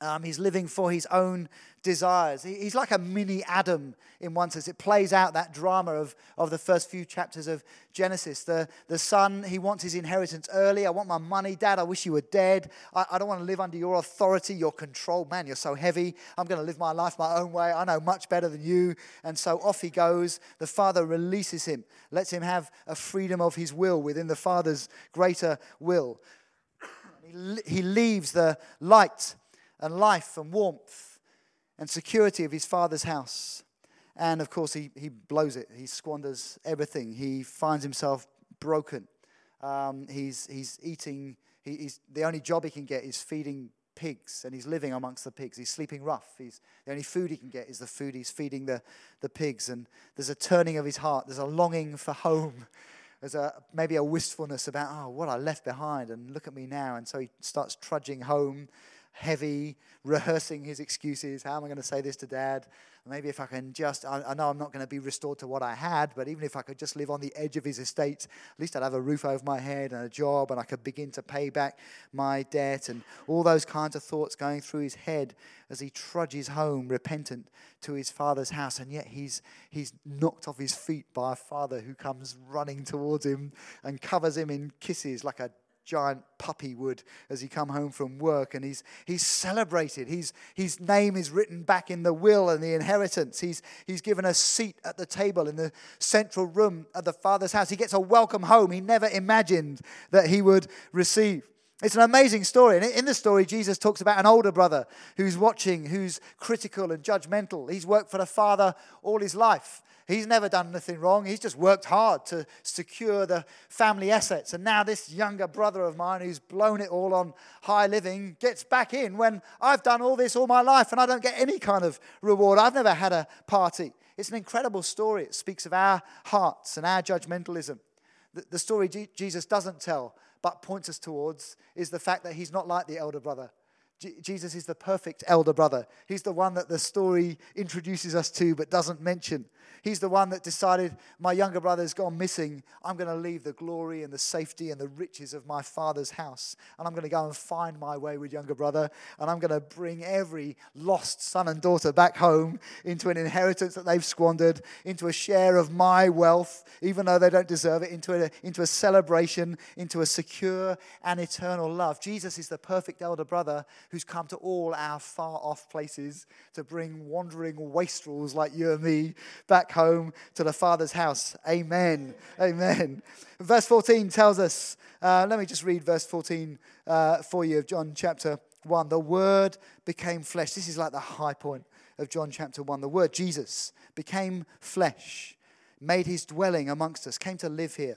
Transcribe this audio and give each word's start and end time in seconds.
Um, 0.00 0.22
he's 0.22 0.38
living 0.38 0.66
for 0.66 0.90
his 0.90 1.06
own 1.06 1.48
desires. 1.82 2.42
He's 2.42 2.74
like 2.74 2.90
a 2.90 2.98
mini 2.98 3.42
Adam 3.44 3.94
in 4.20 4.34
one 4.34 4.50
sense. 4.50 4.68
It 4.68 4.78
plays 4.78 5.12
out 5.12 5.34
that 5.34 5.52
drama 5.52 5.92
of, 5.92 6.14
of 6.36 6.50
the 6.50 6.58
first 6.58 6.90
few 6.90 7.04
chapters 7.04 7.46
of 7.46 7.62
Genesis. 7.92 8.44
The, 8.44 8.68
the 8.88 8.98
son, 8.98 9.44
he 9.44 9.58
wants 9.58 9.84
his 9.84 9.94
inheritance 9.94 10.48
early. 10.52 10.86
I 10.86 10.90
want 10.90 11.08
my 11.08 11.18
money. 11.18 11.56
Dad, 11.56 11.78
I 11.78 11.84
wish 11.84 12.04
you 12.04 12.12
were 12.12 12.20
dead. 12.20 12.70
I, 12.94 13.06
I 13.12 13.18
don't 13.18 13.28
want 13.28 13.40
to 13.40 13.44
live 13.44 13.60
under 13.60 13.76
your 13.76 13.96
authority, 13.96 14.54
your 14.54 14.72
control. 14.72 15.26
Man, 15.30 15.46
you're 15.46 15.56
so 15.56 15.74
heavy. 15.74 16.14
I'm 16.36 16.46
going 16.46 16.60
to 16.60 16.64
live 16.64 16.78
my 16.78 16.92
life 16.92 17.18
my 17.18 17.36
own 17.36 17.52
way. 17.52 17.72
I 17.72 17.84
know 17.84 18.00
much 18.00 18.28
better 18.28 18.48
than 18.48 18.62
you. 18.62 18.94
And 19.22 19.38
so 19.38 19.58
off 19.58 19.80
he 19.80 19.90
goes. 19.90 20.40
The 20.58 20.66
father 20.66 21.06
releases 21.06 21.64
him, 21.64 21.84
lets 22.10 22.32
him 22.32 22.42
have 22.42 22.70
a 22.86 22.94
freedom 22.94 23.40
of 23.40 23.54
his 23.54 23.72
will 23.72 24.02
within 24.02 24.26
the 24.26 24.36
father's 24.36 24.88
greater 25.12 25.58
will. 25.80 26.20
He, 27.30 27.58
he 27.66 27.82
leaves 27.82 28.32
the 28.32 28.56
light 28.80 29.34
and 29.80 29.98
life 29.98 30.38
and 30.38 30.50
warmth 30.50 31.07
and 31.78 31.88
security 31.88 32.44
of 32.44 32.52
his 32.52 32.66
father's 32.66 33.04
house. 33.04 33.62
And 34.16 34.40
of 34.40 34.50
course, 34.50 34.72
he, 34.72 34.90
he 34.96 35.08
blows 35.08 35.56
it. 35.56 35.68
He 35.74 35.86
squanders 35.86 36.58
everything. 36.64 37.12
He 37.12 37.44
finds 37.44 37.84
himself 37.84 38.26
broken. 38.58 39.06
Um, 39.60 40.08
he's, 40.08 40.48
he's 40.50 40.78
eating, 40.82 41.36
he, 41.62 41.76
he's, 41.76 42.00
the 42.12 42.24
only 42.24 42.40
job 42.40 42.64
he 42.64 42.70
can 42.70 42.84
get 42.84 43.04
is 43.04 43.20
feeding 43.22 43.70
pigs, 43.94 44.44
and 44.44 44.54
he's 44.54 44.66
living 44.66 44.92
amongst 44.92 45.24
the 45.24 45.30
pigs. 45.30 45.56
He's 45.56 45.70
sleeping 45.70 46.02
rough. 46.02 46.34
He's, 46.36 46.60
the 46.84 46.92
only 46.92 47.02
food 47.02 47.30
he 47.30 47.36
can 47.36 47.48
get 47.48 47.68
is 47.68 47.78
the 47.78 47.86
food 47.86 48.14
he's 48.14 48.30
feeding 48.30 48.66
the, 48.66 48.82
the 49.20 49.28
pigs. 49.28 49.68
And 49.68 49.86
there's 50.16 50.30
a 50.30 50.34
turning 50.34 50.78
of 50.78 50.84
his 50.84 50.98
heart, 50.98 51.26
there's 51.26 51.38
a 51.38 51.44
longing 51.44 51.96
for 51.96 52.12
home. 52.12 52.66
There's 53.20 53.34
a, 53.34 53.52
maybe 53.74 53.96
a 53.96 54.04
wistfulness 54.04 54.68
about, 54.68 54.90
oh, 54.92 55.08
what 55.08 55.28
I 55.28 55.38
left 55.38 55.64
behind, 55.64 56.10
and 56.10 56.30
look 56.30 56.46
at 56.46 56.54
me 56.54 56.66
now. 56.66 56.94
And 56.94 57.08
so 57.08 57.18
he 57.18 57.30
starts 57.40 57.74
trudging 57.74 58.20
home 58.20 58.68
heavy, 59.18 59.76
rehearsing 60.04 60.64
his 60.64 60.78
excuses. 60.78 61.42
How 61.42 61.56
am 61.56 61.64
I 61.64 61.66
going 61.66 61.76
to 61.76 61.82
say 61.82 62.00
this 62.00 62.14
to 62.16 62.26
dad? 62.26 62.68
Maybe 63.04 63.28
if 63.28 63.40
I 63.40 63.46
can 63.46 63.72
just, 63.72 64.04
I, 64.04 64.22
I 64.28 64.34
know 64.34 64.48
I'm 64.48 64.58
not 64.58 64.72
going 64.72 64.84
to 64.84 64.88
be 64.88 65.00
restored 65.00 65.38
to 65.40 65.48
what 65.48 65.62
I 65.62 65.74
had, 65.74 66.12
but 66.14 66.28
even 66.28 66.44
if 66.44 66.54
I 66.54 66.62
could 66.62 66.78
just 66.78 66.94
live 66.94 67.10
on 67.10 67.20
the 67.20 67.32
edge 67.34 67.56
of 67.56 67.64
his 67.64 67.80
estate, 67.80 68.28
at 68.54 68.60
least 68.60 68.76
I'd 68.76 68.82
have 68.82 68.94
a 68.94 69.00
roof 69.00 69.24
over 69.24 69.42
my 69.44 69.58
head 69.58 69.92
and 69.92 70.04
a 70.04 70.08
job 70.08 70.52
and 70.52 70.60
I 70.60 70.62
could 70.62 70.84
begin 70.84 71.10
to 71.12 71.22
pay 71.22 71.50
back 71.50 71.78
my 72.12 72.44
debt 72.44 72.88
and 72.90 73.02
all 73.26 73.42
those 73.42 73.64
kinds 73.64 73.96
of 73.96 74.04
thoughts 74.04 74.36
going 74.36 74.60
through 74.60 74.82
his 74.82 74.94
head 74.94 75.34
as 75.68 75.80
he 75.80 75.90
trudges 75.90 76.48
home 76.48 76.86
repentant 76.86 77.48
to 77.82 77.94
his 77.94 78.10
father's 78.10 78.50
house. 78.50 78.78
And 78.78 78.92
yet 78.92 79.08
he's, 79.08 79.42
he's 79.70 79.92
knocked 80.04 80.46
off 80.46 80.58
his 80.58 80.76
feet 80.76 81.06
by 81.12 81.32
a 81.32 81.36
father 81.36 81.80
who 81.80 81.94
comes 81.94 82.36
running 82.46 82.84
towards 82.84 83.26
him 83.26 83.52
and 83.82 84.00
covers 84.00 84.36
him 84.36 84.48
in 84.48 84.70
kisses 84.78 85.24
like 85.24 85.40
a 85.40 85.50
giant 85.88 86.20
puppy 86.36 86.74
would 86.74 87.02
as 87.30 87.40
he 87.40 87.48
come 87.48 87.70
home 87.70 87.90
from 87.90 88.18
work 88.18 88.54
and 88.54 88.62
he's, 88.62 88.84
he's 89.06 89.26
celebrated 89.26 90.06
he's, 90.06 90.34
his 90.54 90.78
name 90.78 91.16
is 91.16 91.30
written 91.30 91.62
back 91.62 91.90
in 91.90 92.02
the 92.02 92.12
will 92.12 92.50
and 92.50 92.62
the 92.62 92.74
inheritance 92.74 93.40
he's, 93.40 93.62
he's 93.86 94.02
given 94.02 94.26
a 94.26 94.34
seat 94.34 94.76
at 94.84 94.98
the 94.98 95.06
table 95.06 95.48
in 95.48 95.56
the 95.56 95.72
central 95.98 96.44
room 96.44 96.86
at 96.94 97.06
the 97.06 97.12
father's 97.12 97.52
house 97.52 97.70
he 97.70 97.76
gets 97.76 97.94
a 97.94 98.00
welcome 98.00 98.42
home 98.42 98.70
he 98.70 98.82
never 98.82 99.08
imagined 99.08 99.80
that 100.10 100.26
he 100.26 100.42
would 100.42 100.66
receive 100.92 101.42
it's 101.80 101.94
an 101.94 102.02
amazing 102.02 102.42
story. 102.42 102.76
And 102.76 102.84
in 102.84 103.04
the 103.04 103.14
story, 103.14 103.46
Jesus 103.46 103.78
talks 103.78 104.00
about 104.00 104.18
an 104.18 104.26
older 104.26 104.50
brother 104.50 104.84
who's 105.16 105.38
watching, 105.38 105.86
who's 105.86 106.20
critical 106.36 106.90
and 106.90 107.04
judgmental. 107.04 107.70
He's 107.70 107.86
worked 107.86 108.10
for 108.10 108.18
the 108.18 108.26
father 108.26 108.74
all 109.00 109.20
his 109.20 109.36
life. 109.36 109.80
He's 110.08 110.26
never 110.26 110.48
done 110.48 110.68
anything 110.68 111.00
wrong. 111.00 111.26
He's 111.26 111.38
just 111.38 111.56
worked 111.56 111.84
hard 111.84 112.24
to 112.26 112.46
secure 112.62 113.26
the 113.26 113.44
family 113.68 114.10
assets. 114.10 114.54
And 114.54 114.64
now 114.64 114.82
this 114.82 115.12
younger 115.12 115.46
brother 115.46 115.82
of 115.82 115.98
mine 115.98 116.22
who's 116.22 116.38
blown 116.38 116.80
it 116.80 116.88
all 116.88 117.12
on 117.12 117.34
high 117.60 117.86
living 117.86 118.38
gets 118.40 118.64
back 118.64 118.94
in 118.94 119.18
when 119.18 119.42
I've 119.60 119.82
done 119.82 120.00
all 120.00 120.16
this 120.16 120.34
all 120.34 120.46
my 120.46 120.62
life 120.62 120.92
and 120.92 121.00
I 121.00 121.04
don't 121.04 121.22
get 121.22 121.34
any 121.36 121.58
kind 121.58 121.84
of 121.84 122.00
reward. 122.22 122.58
I've 122.58 122.72
never 122.72 122.94
had 122.94 123.12
a 123.12 123.28
party. 123.46 123.92
It's 124.16 124.30
an 124.30 124.36
incredible 124.36 124.82
story. 124.82 125.24
It 125.24 125.34
speaks 125.34 125.66
of 125.66 125.74
our 125.74 126.02
hearts 126.24 126.78
and 126.78 126.86
our 126.86 127.02
judgmentalism. 127.02 127.78
The, 128.32 128.44
the 128.50 128.58
story 128.58 128.88
Jesus 129.14 129.44
doesn't 129.44 129.78
tell 129.78 130.14
but 130.40 130.62
points 130.62 130.88
us 130.88 130.98
towards 130.98 131.56
is 131.76 131.90
the 131.90 131.98
fact 131.98 132.24
that 132.24 132.32
he's 132.32 132.52
not 132.52 132.66
like 132.66 132.86
the 132.86 132.96
elder 132.96 133.20
brother. 133.20 133.50
Jesus 134.22 134.54
is 134.54 134.64
the 134.64 134.74
perfect 134.74 135.24
elder 135.26 135.52
brother. 135.52 135.86
He's 136.06 136.22
the 136.22 136.32
one 136.32 136.54
that 136.54 136.68
the 136.68 136.78
story 136.78 137.36
introduces 137.56 138.14
us 138.14 138.30
to 138.32 138.54
but 138.54 138.70
doesn't 138.70 139.02
mention. 139.02 139.44
He's 139.82 140.00
the 140.00 140.08
one 140.08 140.30
that 140.30 140.42
decided, 140.42 140.96
my 141.18 141.32
younger 141.32 141.60
brother's 141.60 141.94
gone 141.94 142.18
missing. 142.18 142.62
I'm 142.84 142.96
going 142.96 143.08
to 143.08 143.14
leave 143.14 143.44
the 143.44 143.52
glory 143.52 144.02
and 144.02 144.12
the 144.12 144.18
safety 144.18 144.70
and 144.70 144.80
the 144.80 144.88
riches 144.88 145.34
of 145.34 145.46
my 145.46 145.62
father's 145.62 146.10
house. 146.10 146.56
And 146.78 146.86
I'm 146.86 146.94
going 146.94 147.04
to 147.04 147.08
go 147.08 147.24
and 147.24 147.36
find 147.36 147.78
my 147.78 147.96
wayward 147.96 148.32
younger 148.32 148.54
brother. 148.54 148.90
And 149.18 149.30
I'm 149.30 149.38
going 149.38 149.50
to 149.50 149.60
bring 149.60 150.04
every 150.04 150.56
lost 150.74 151.22
son 151.22 151.48
and 151.48 151.60
daughter 151.60 151.92
back 151.92 152.16
home 152.16 152.60
into 152.84 153.10
an 153.10 153.16
inheritance 153.16 153.74
that 153.74 153.84
they've 153.84 154.04
squandered, 154.04 154.60
into 154.84 155.08
a 155.08 155.12
share 155.12 155.56
of 155.56 155.72
my 155.72 156.08
wealth, 156.08 156.64
even 156.82 157.06
though 157.06 157.18
they 157.18 157.30
don't 157.30 157.48
deserve 157.48 157.82
it, 157.82 157.90
into 157.90 158.24
a, 158.24 158.30
into 158.42 158.62
a 158.62 158.66
celebration, 158.66 159.56
into 159.76 160.00
a 160.00 160.06
secure 160.06 160.76
and 161.02 161.20
eternal 161.20 161.72
love. 161.72 162.00
Jesus 162.00 162.38
is 162.38 162.48
the 162.48 162.58
perfect 162.58 163.02
elder 163.02 163.24
brother 163.24 163.64
who's 163.90 164.04
come 164.04 164.26
to 164.28 164.36
all 164.36 164.74
our 164.74 165.00
far 165.00 165.38
off 165.42 165.68
places 165.70 166.26
to 166.54 166.64
bring 166.64 167.08
wandering 167.08 167.72
wastrels 167.72 168.34
like 168.34 168.52
you 168.54 168.72
and 168.72 168.82
me 168.82 169.14
back 169.46 169.57
back 169.58 169.72
home 169.72 170.12
to 170.36 170.44
the 170.44 170.52
Father's 170.52 170.92
house. 170.92 171.36
Amen. 171.48 172.14
Amen. 172.40 173.02
Verse 173.40 173.66
14 173.66 174.08
tells 174.08 174.38
us, 174.38 174.76
uh, 175.02 175.26
let 175.28 175.36
me 175.36 175.46
just 175.46 175.64
read 175.64 175.82
verse 175.82 176.06
14 176.06 176.56
uh, 176.86 177.22
for 177.22 177.44
you 177.44 177.58
of 177.58 177.66
John 177.66 177.90
chapter 177.92 178.38
1. 178.62 178.88
The 178.88 179.00
Word 179.00 179.58
became 179.84 180.22
flesh. 180.22 180.52
This 180.52 180.68
is 180.68 180.78
like 180.78 180.92
the 180.92 181.00
high 181.00 181.34
point 181.34 181.64
of 181.98 182.08
John 182.08 182.30
chapter 182.30 182.62
1. 182.62 182.80
The 182.80 182.88
Word, 182.88 183.12
Jesus, 183.12 183.72
became 183.96 184.46
flesh, 184.60 185.36
made 185.80 186.06
his 186.06 186.24
dwelling 186.24 186.70
amongst 186.70 187.08
us, 187.08 187.18
came 187.18 187.36
to 187.38 187.48
live 187.48 187.74
here. 187.74 187.96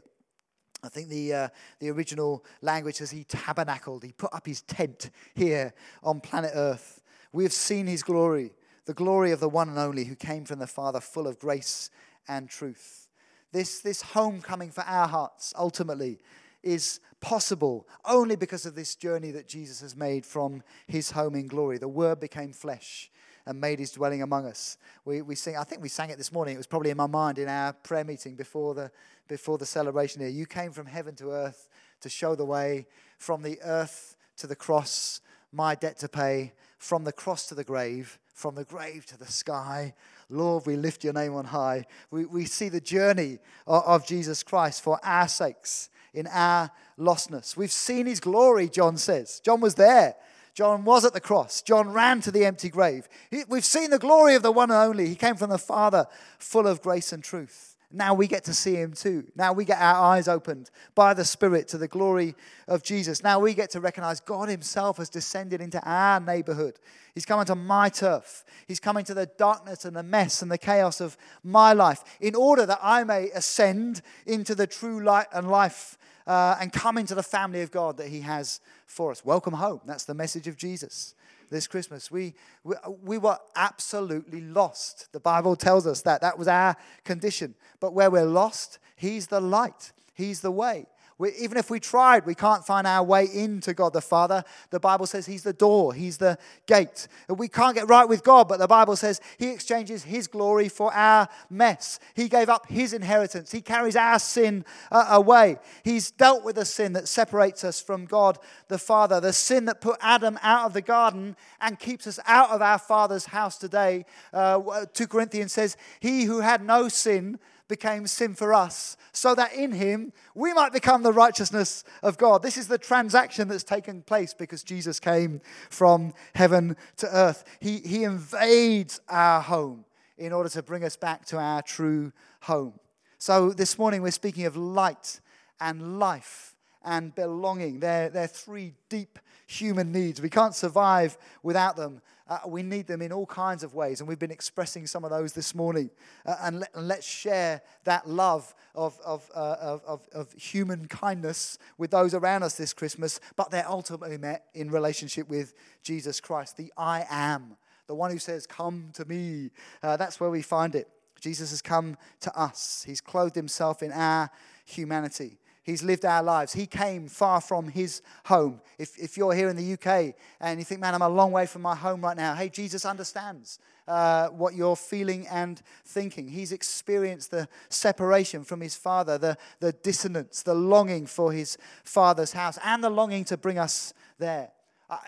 I 0.83 0.89
think 0.89 1.09
the, 1.09 1.31
uh, 1.31 1.49
the 1.77 1.91
original 1.91 2.43
language 2.63 2.95
says 2.95 3.11
he 3.11 3.23
tabernacled, 3.23 4.03
he 4.03 4.13
put 4.13 4.33
up 4.33 4.47
his 4.47 4.63
tent 4.63 5.11
here 5.35 5.75
on 6.01 6.21
planet 6.21 6.53
Earth. 6.55 7.03
We 7.31 7.43
have 7.43 7.53
seen 7.53 7.85
his 7.85 8.01
glory 8.01 8.53
the 8.91 8.95
glory 8.95 9.31
of 9.31 9.39
the 9.39 9.47
one 9.47 9.69
and 9.69 9.77
only 9.77 10.03
who 10.03 10.15
came 10.15 10.43
from 10.43 10.59
the 10.59 10.67
Father, 10.67 10.99
full 10.99 11.25
of 11.25 11.39
grace 11.39 11.89
and 12.27 12.49
truth. 12.49 13.07
This, 13.53 13.79
this 13.79 14.01
homecoming 14.01 14.69
for 14.69 14.83
our 14.83 15.07
hearts 15.07 15.53
ultimately 15.57 16.19
is 16.61 16.99
possible 17.21 17.87
only 18.03 18.35
because 18.35 18.65
of 18.65 18.75
this 18.75 18.95
journey 18.95 19.31
that 19.31 19.47
Jesus 19.47 19.79
has 19.79 19.95
made 19.95 20.25
from 20.25 20.61
his 20.87 21.11
home 21.11 21.35
in 21.35 21.47
glory. 21.47 21.77
The 21.77 21.87
Word 21.87 22.19
became 22.19 22.51
flesh 22.51 23.09
and 23.45 23.61
made 23.61 23.79
his 23.79 23.91
dwelling 23.91 24.23
among 24.23 24.45
us. 24.45 24.77
We, 25.05 25.21
we 25.21 25.35
sing, 25.35 25.55
I 25.55 25.63
think 25.63 25.81
we 25.81 25.87
sang 25.87 26.09
it 26.09 26.17
this 26.17 26.33
morning. 26.33 26.55
It 26.55 26.57
was 26.57 26.67
probably 26.67 26.89
in 26.89 26.97
my 26.97 27.07
mind 27.07 27.39
in 27.39 27.47
our 27.47 27.71
prayer 27.71 28.03
meeting 28.03 28.35
before 28.35 28.73
the, 28.73 28.91
before 29.29 29.57
the 29.57 29.65
celebration 29.65 30.19
here. 30.19 30.29
You 30.29 30.45
came 30.45 30.73
from 30.73 30.85
heaven 30.85 31.15
to 31.15 31.31
earth 31.31 31.69
to 32.01 32.09
show 32.09 32.35
the 32.35 32.43
way, 32.43 32.87
from 33.17 33.41
the 33.41 33.57
earth 33.63 34.17
to 34.35 34.47
the 34.47 34.55
cross, 34.57 35.21
my 35.53 35.75
debt 35.75 35.97
to 35.99 36.09
pay, 36.09 36.51
from 36.81 37.03
the 37.03 37.11
cross 37.11 37.45
to 37.45 37.53
the 37.53 37.63
grave, 37.63 38.17
from 38.33 38.55
the 38.55 38.63
grave 38.63 39.05
to 39.05 39.17
the 39.17 39.27
sky. 39.27 39.93
Lord, 40.29 40.65
we 40.65 40.75
lift 40.75 41.03
your 41.03 41.13
name 41.13 41.35
on 41.35 41.45
high. 41.45 41.85
We, 42.09 42.25
we 42.25 42.45
see 42.45 42.69
the 42.69 42.81
journey 42.81 43.37
of, 43.67 43.83
of 43.83 44.07
Jesus 44.07 44.41
Christ 44.41 44.81
for 44.81 44.99
our 45.03 45.27
sakes 45.27 45.91
in 46.11 46.25
our 46.25 46.71
lostness. 46.97 47.55
We've 47.55 47.71
seen 47.71 48.07
his 48.07 48.19
glory, 48.19 48.67
John 48.67 48.97
says. 48.97 49.39
John 49.45 49.61
was 49.61 49.75
there. 49.75 50.15
John 50.55 50.83
was 50.83 51.05
at 51.05 51.13
the 51.13 51.21
cross. 51.21 51.61
John 51.61 51.93
ran 51.93 52.19
to 52.21 52.31
the 52.31 52.45
empty 52.45 52.69
grave. 52.69 53.07
We've 53.47 53.63
seen 53.63 53.91
the 53.91 53.99
glory 53.99 54.33
of 54.33 54.41
the 54.41 54.51
one 54.51 54.71
and 54.71 54.89
only. 54.89 55.07
He 55.07 55.15
came 55.15 55.35
from 55.35 55.51
the 55.51 55.59
Father, 55.59 56.07
full 56.39 56.65
of 56.65 56.81
grace 56.81 57.13
and 57.13 57.23
truth. 57.23 57.77
Now 57.93 58.13
we 58.13 58.27
get 58.27 58.43
to 58.45 58.53
see 58.53 58.75
him 58.75 58.93
too. 58.93 59.25
Now 59.35 59.53
we 59.53 59.65
get 59.65 59.79
our 59.79 59.95
eyes 59.95 60.27
opened 60.27 60.69
by 60.95 61.13
the 61.13 61.25
Spirit 61.25 61.67
to 61.69 61.77
the 61.77 61.87
glory 61.87 62.35
of 62.67 62.83
Jesus. 62.83 63.23
Now 63.23 63.39
we 63.39 63.53
get 63.53 63.69
to 63.71 63.79
recognize 63.79 64.19
God 64.19 64.49
Himself 64.49 64.97
has 64.97 65.09
descended 65.09 65.61
into 65.61 65.81
our 65.83 66.19
neighborhood. 66.19 66.79
He's 67.13 67.25
come 67.25 67.39
into 67.39 67.55
my 67.55 67.89
turf. 67.89 68.43
He's 68.67 68.79
come 68.79 68.97
into 68.97 69.13
the 69.13 69.25
darkness 69.25 69.85
and 69.85 69.95
the 69.95 70.03
mess 70.03 70.41
and 70.41 70.51
the 70.51 70.57
chaos 70.57 71.01
of 71.01 71.17
my 71.43 71.73
life 71.73 72.03
in 72.19 72.35
order 72.35 72.65
that 72.65 72.79
I 72.81 73.03
may 73.03 73.29
ascend 73.31 74.01
into 74.25 74.55
the 74.55 74.67
true 74.67 75.03
light 75.03 75.27
and 75.33 75.49
life 75.49 75.97
uh, 76.27 76.57
and 76.59 76.71
come 76.71 76.97
into 76.97 77.15
the 77.15 77.23
family 77.23 77.61
of 77.61 77.71
God 77.71 77.97
that 77.97 78.07
He 78.07 78.21
has 78.21 78.61
for 78.85 79.11
us. 79.11 79.25
Welcome 79.25 79.53
home. 79.53 79.81
That's 79.85 80.05
the 80.05 80.13
message 80.13 80.47
of 80.47 80.57
Jesus 80.57 81.15
this 81.51 81.67
Christmas. 81.67 82.09
We, 82.09 82.33
we, 82.63 82.75
we 83.03 83.17
were 83.19 83.37
absolutely 83.55 84.41
lost. 84.41 85.11
The 85.11 85.19
Bible 85.19 85.55
tells 85.55 85.85
us 85.85 86.01
that. 86.01 86.21
That 86.21 86.39
was 86.39 86.47
our 86.47 86.75
condition. 87.03 87.53
But 87.79 87.93
where 87.93 88.09
we're 88.09 88.25
lost, 88.25 88.79
He's 88.95 89.27
the 89.27 89.41
light, 89.41 89.91
He's 90.13 90.41
the 90.41 90.51
way. 90.51 90.87
We, 91.21 91.33
even 91.39 91.55
if 91.55 91.69
we 91.69 91.79
tried, 91.79 92.25
we 92.25 92.33
can't 92.33 92.65
find 92.65 92.87
our 92.87 93.03
way 93.03 93.27
into 93.31 93.75
God 93.75 93.93
the 93.93 94.01
Father. 94.01 94.43
The 94.71 94.79
Bible 94.79 95.05
says 95.05 95.27
He's 95.27 95.43
the 95.43 95.53
door, 95.53 95.93
He's 95.93 96.17
the 96.17 96.35
gate. 96.65 97.07
We 97.29 97.47
can't 97.47 97.75
get 97.75 97.87
right 97.87 98.09
with 98.09 98.23
God, 98.23 98.47
but 98.47 98.57
the 98.57 98.67
Bible 98.67 98.95
says 98.95 99.21
He 99.37 99.51
exchanges 99.51 100.03
His 100.03 100.27
glory 100.27 100.67
for 100.67 100.91
our 100.91 101.29
mess. 101.47 101.99
He 102.15 102.27
gave 102.27 102.49
up 102.49 102.67
His 102.67 102.91
inheritance, 102.91 103.51
He 103.51 103.61
carries 103.61 103.95
our 103.95 104.17
sin 104.17 104.65
uh, 104.91 105.09
away. 105.11 105.59
He's 105.83 106.09
dealt 106.09 106.43
with 106.43 106.55
the 106.55 106.65
sin 106.65 106.93
that 106.93 107.07
separates 107.07 107.63
us 107.63 107.79
from 107.79 108.05
God 108.05 108.39
the 108.67 108.79
Father, 108.79 109.19
the 109.19 109.31
sin 109.31 109.65
that 109.65 109.79
put 109.79 109.99
Adam 110.01 110.39
out 110.41 110.65
of 110.65 110.73
the 110.73 110.81
garden 110.81 111.35
and 111.59 111.77
keeps 111.77 112.07
us 112.07 112.19
out 112.25 112.49
of 112.49 112.63
our 112.63 112.79
Father's 112.79 113.25
house 113.25 113.59
today. 113.59 114.05
Uh, 114.33 114.85
2 114.91 115.05
Corinthians 115.05 115.53
says, 115.53 115.77
He 115.99 116.23
who 116.23 116.39
had 116.39 116.63
no 116.63 116.87
sin 116.87 117.37
became 117.71 118.05
sin 118.05 118.35
for 118.35 118.53
us, 118.53 118.97
so 119.13 119.33
that 119.33 119.53
in 119.53 119.71
him 119.71 120.11
we 120.35 120.53
might 120.53 120.73
become 120.73 121.01
the 121.01 121.13
righteousness 121.13 121.85
of 122.03 122.17
God. 122.17 122.43
This 122.43 122.57
is 122.57 122.67
the 122.67 122.77
transaction 122.77 123.47
that's 123.47 123.63
taken 123.63 124.01
place 124.01 124.33
because 124.33 124.61
Jesus 124.61 124.99
came 124.99 125.39
from 125.69 126.13
heaven 126.35 126.75
to 126.97 127.07
earth. 127.15 127.45
He, 127.61 127.77
he 127.77 128.03
invades 128.03 128.99
our 129.07 129.41
home 129.41 129.85
in 130.17 130.33
order 130.33 130.49
to 130.49 130.61
bring 130.61 130.83
us 130.83 130.97
back 130.97 131.25
to 131.27 131.37
our 131.37 131.61
true 131.61 132.11
home. 132.41 132.73
So 133.17 133.51
this 133.51 133.79
morning 133.79 134.01
we're 134.01 134.11
speaking 134.11 134.45
of 134.45 134.57
light 134.57 135.21
and 135.61 135.97
life 135.97 136.55
and 136.83 137.15
belonging. 137.15 137.79
They're, 137.79 138.09
they're 138.09 138.27
three 138.27 138.73
deep 138.89 139.17
human 139.47 139.93
needs. 139.93 140.21
We 140.21 140.29
can't 140.29 140.55
survive 140.55 141.17
without 141.41 141.77
them. 141.77 142.01
Uh, 142.31 142.39
we 142.47 142.63
need 142.63 142.87
them 142.87 143.01
in 143.01 143.11
all 143.11 143.25
kinds 143.25 143.61
of 143.61 143.75
ways, 143.75 143.99
and 143.99 144.07
we've 144.07 144.17
been 144.17 144.31
expressing 144.31 144.87
some 144.87 145.03
of 145.03 145.11
those 145.11 145.33
this 145.33 145.53
morning. 145.53 145.89
Uh, 146.25 146.37
and, 146.43 146.65
let, 146.75 146.99
us 146.99 147.03
share 147.03 147.61
that 147.83 148.07
love 148.07 148.55
of, 148.73 148.97
of, 149.03 149.29
uh, 149.35 149.57
of, 149.59 149.83
of, 149.85 150.07
of, 150.13 150.31
human 150.31 150.87
kindness 150.87 151.57
with 151.77 151.91
those 151.91 152.13
around 152.13 152.41
us 152.41 152.55
this 152.55 152.71
Christmas, 152.71 153.19
but 153.35 153.51
they're 153.51 153.67
ultimately 153.67 154.17
met 154.17 154.45
in 154.53 154.71
relationship 154.71 155.27
with 155.27 155.53
Jesus 155.83 156.21
Christ, 156.21 156.55
the 156.55 156.71
I 156.77 157.05
am, 157.09 157.57
the 157.87 157.95
one 157.95 158.11
who 158.11 158.17
says, 158.17 158.47
Come 158.47 158.91
to 158.93 159.03
me. 159.03 159.51
Uh, 159.83 159.97
that's 159.97 160.21
where 160.21 160.29
we 160.29 160.41
find 160.41 160.73
it. 160.73 160.87
Jesus 161.19 161.49
has 161.49 161.61
come 161.61 161.97
to 162.21 162.33
us, 162.33 162.85
He's 162.87 163.01
clothed 163.01 163.35
Himself 163.35 163.83
in 163.83 163.91
our 163.91 164.29
humanity. 164.63 165.40
He's 165.63 165.83
lived 165.83 166.05
our 166.05 166.23
lives. 166.23 166.53
He 166.53 166.65
came 166.65 167.07
far 167.07 167.39
from 167.39 167.67
his 167.67 168.01
home. 168.25 168.61
If, 168.79 168.97
if 168.97 169.15
you're 169.15 169.33
here 169.33 169.49
in 169.49 169.55
the 169.55 169.73
UK 169.73 170.15
and 170.39 170.59
you 170.59 170.65
think, 170.65 170.81
man, 170.81 170.95
I'm 170.95 171.03
a 171.03 171.09
long 171.09 171.31
way 171.31 171.45
from 171.45 171.61
my 171.61 171.75
home 171.75 172.01
right 172.01 172.17
now, 172.17 172.33
hey, 172.33 172.49
Jesus 172.49 172.83
understands 172.83 173.59
uh, 173.87 174.29
what 174.29 174.55
you're 174.55 174.75
feeling 174.75 175.27
and 175.27 175.61
thinking. 175.85 176.27
He's 176.27 176.51
experienced 176.51 177.29
the 177.29 177.47
separation 177.69 178.43
from 178.43 178.61
his 178.61 178.75
father, 178.75 179.17
the, 179.19 179.37
the 179.59 179.71
dissonance, 179.71 180.41
the 180.41 180.55
longing 180.55 181.05
for 181.05 181.31
his 181.31 181.57
father's 181.83 182.33
house, 182.33 182.57
and 182.63 182.83
the 182.83 182.89
longing 182.89 183.23
to 183.25 183.37
bring 183.37 183.59
us 183.59 183.93
there 184.17 184.51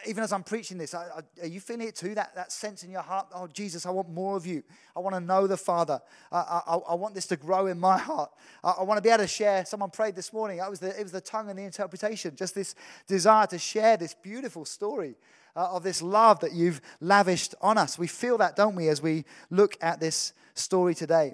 even 0.08 0.24
as 0.24 0.32
I'm 0.32 0.44
preaching 0.44 0.78
this, 0.78 0.94
I, 0.94 1.06
I, 1.06 1.44
are 1.44 1.48
you 1.48 1.60
feeling 1.60 1.88
it 1.88 1.96
too? 1.96 2.16
That, 2.16 2.34
that 2.36 2.52
sense 2.52 2.84
in 2.84 2.90
your 2.90 3.02
heart, 3.02 3.28
oh, 3.36 3.48
Jesus, 3.48 3.86
I 3.86 3.90
want 3.90 4.10
more 4.10 4.38
of 4.38 4.46
you. 4.46 4.64
I 4.96 5.00
want 5.02 5.16
to 5.16 5.20
know 5.20 5.46
the 5.46 5.58
Father. 5.58 6.02
I, 6.32 6.80
I 6.88 6.96
want 6.96 7.16
this 7.16 7.28
to 7.28 7.36
grow 7.36 7.68
in 7.68 7.80
my 7.80 7.98
heart. 7.98 8.32
I, 8.64 8.84
want 8.84 8.98
to 8.98 9.02
be 9.02 9.10
able 9.10 9.24
to 9.24 9.28
share. 9.28 9.66
Someone 9.66 9.90
prayed 9.90 10.16
this 10.16 10.32
morning. 10.32 10.60
It 10.60 10.70
was, 10.70 10.80
the, 10.80 10.98
it 10.98 11.04
was 11.04 11.12
the 11.12 11.22
tongue 11.22 11.50
and 11.50 11.60
the 11.60 11.64
interpretation, 11.64 12.36
just 12.36 12.56
this 12.56 12.76
desire 13.08 13.46
to 13.48 13.60
share 13.60 13.98
this 13.98 14.14
beautiful 14.14 14.64
story 14.64 15.16
uh, 15.56 15.68
of 15.72 15.84
this 15.84 16.02
love 16.02 16.40
that 16.40 16.54
you've 16.54 16.82
lavished 17.02 17.54
on 17.62 17.78
us. 17.78 18.00
We 18.00 18.08
feel 18.08 18.38
that, 18.38 18.56
don't 18.56 18.76
we, 18.76 18.88
as 18.88 19.02
we 19.02 19.26
look 19.50 19.78
at 19.82 20.00
this 20.00 20.34
story 20.54 20.96
today. 20.96 21.34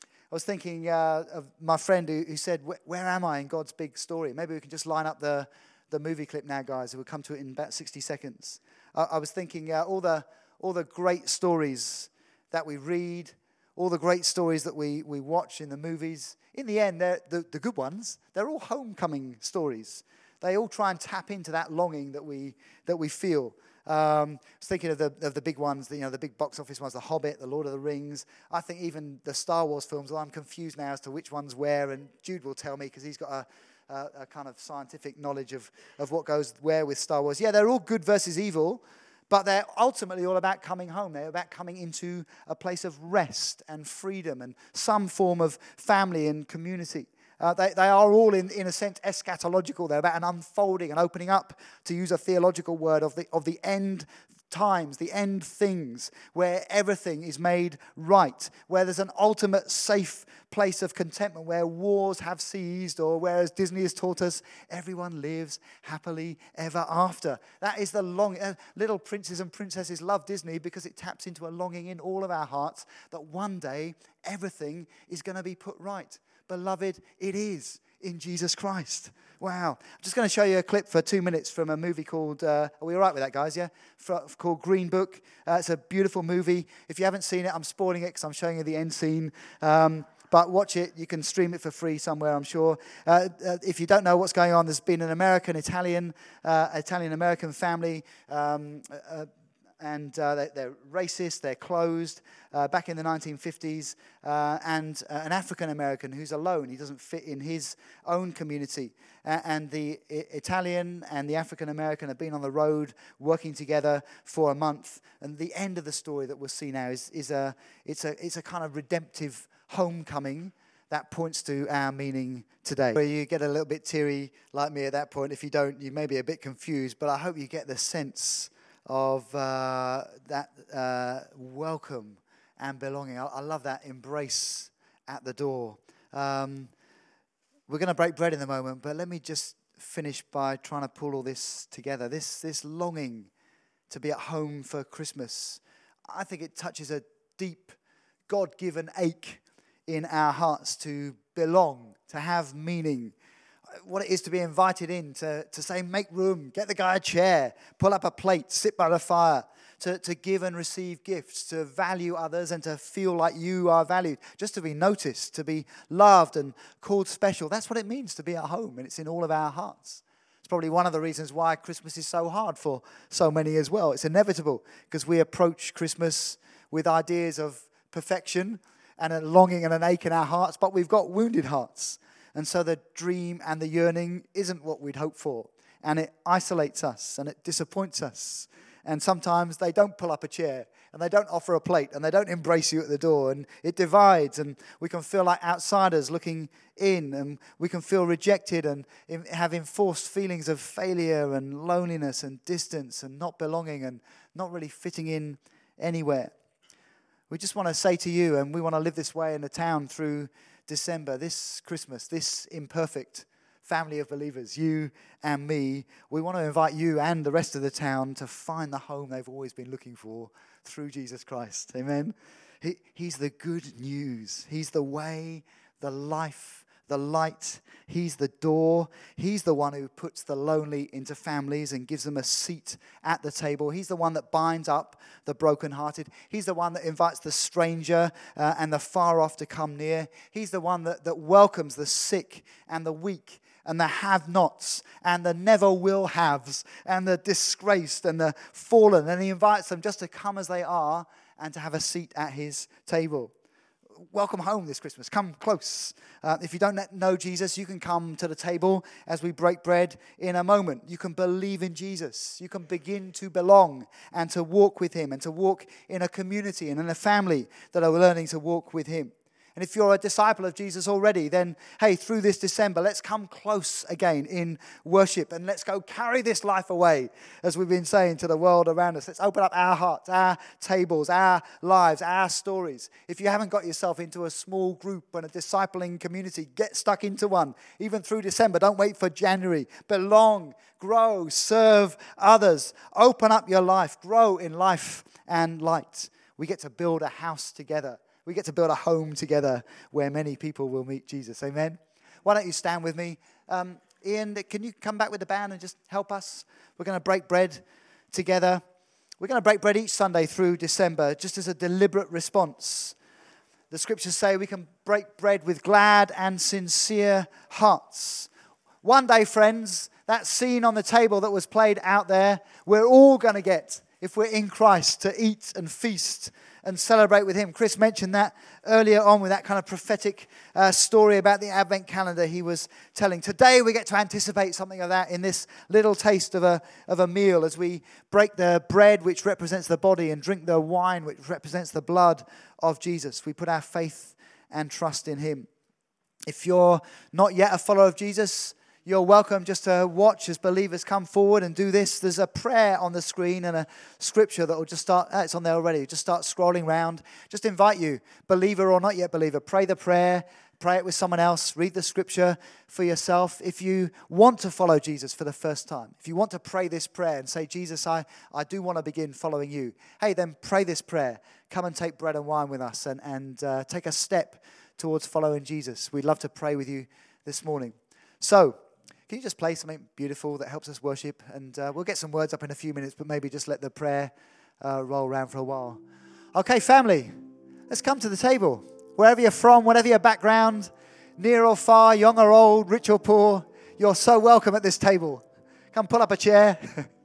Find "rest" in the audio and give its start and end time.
43.00-43.62, 217.32-217.56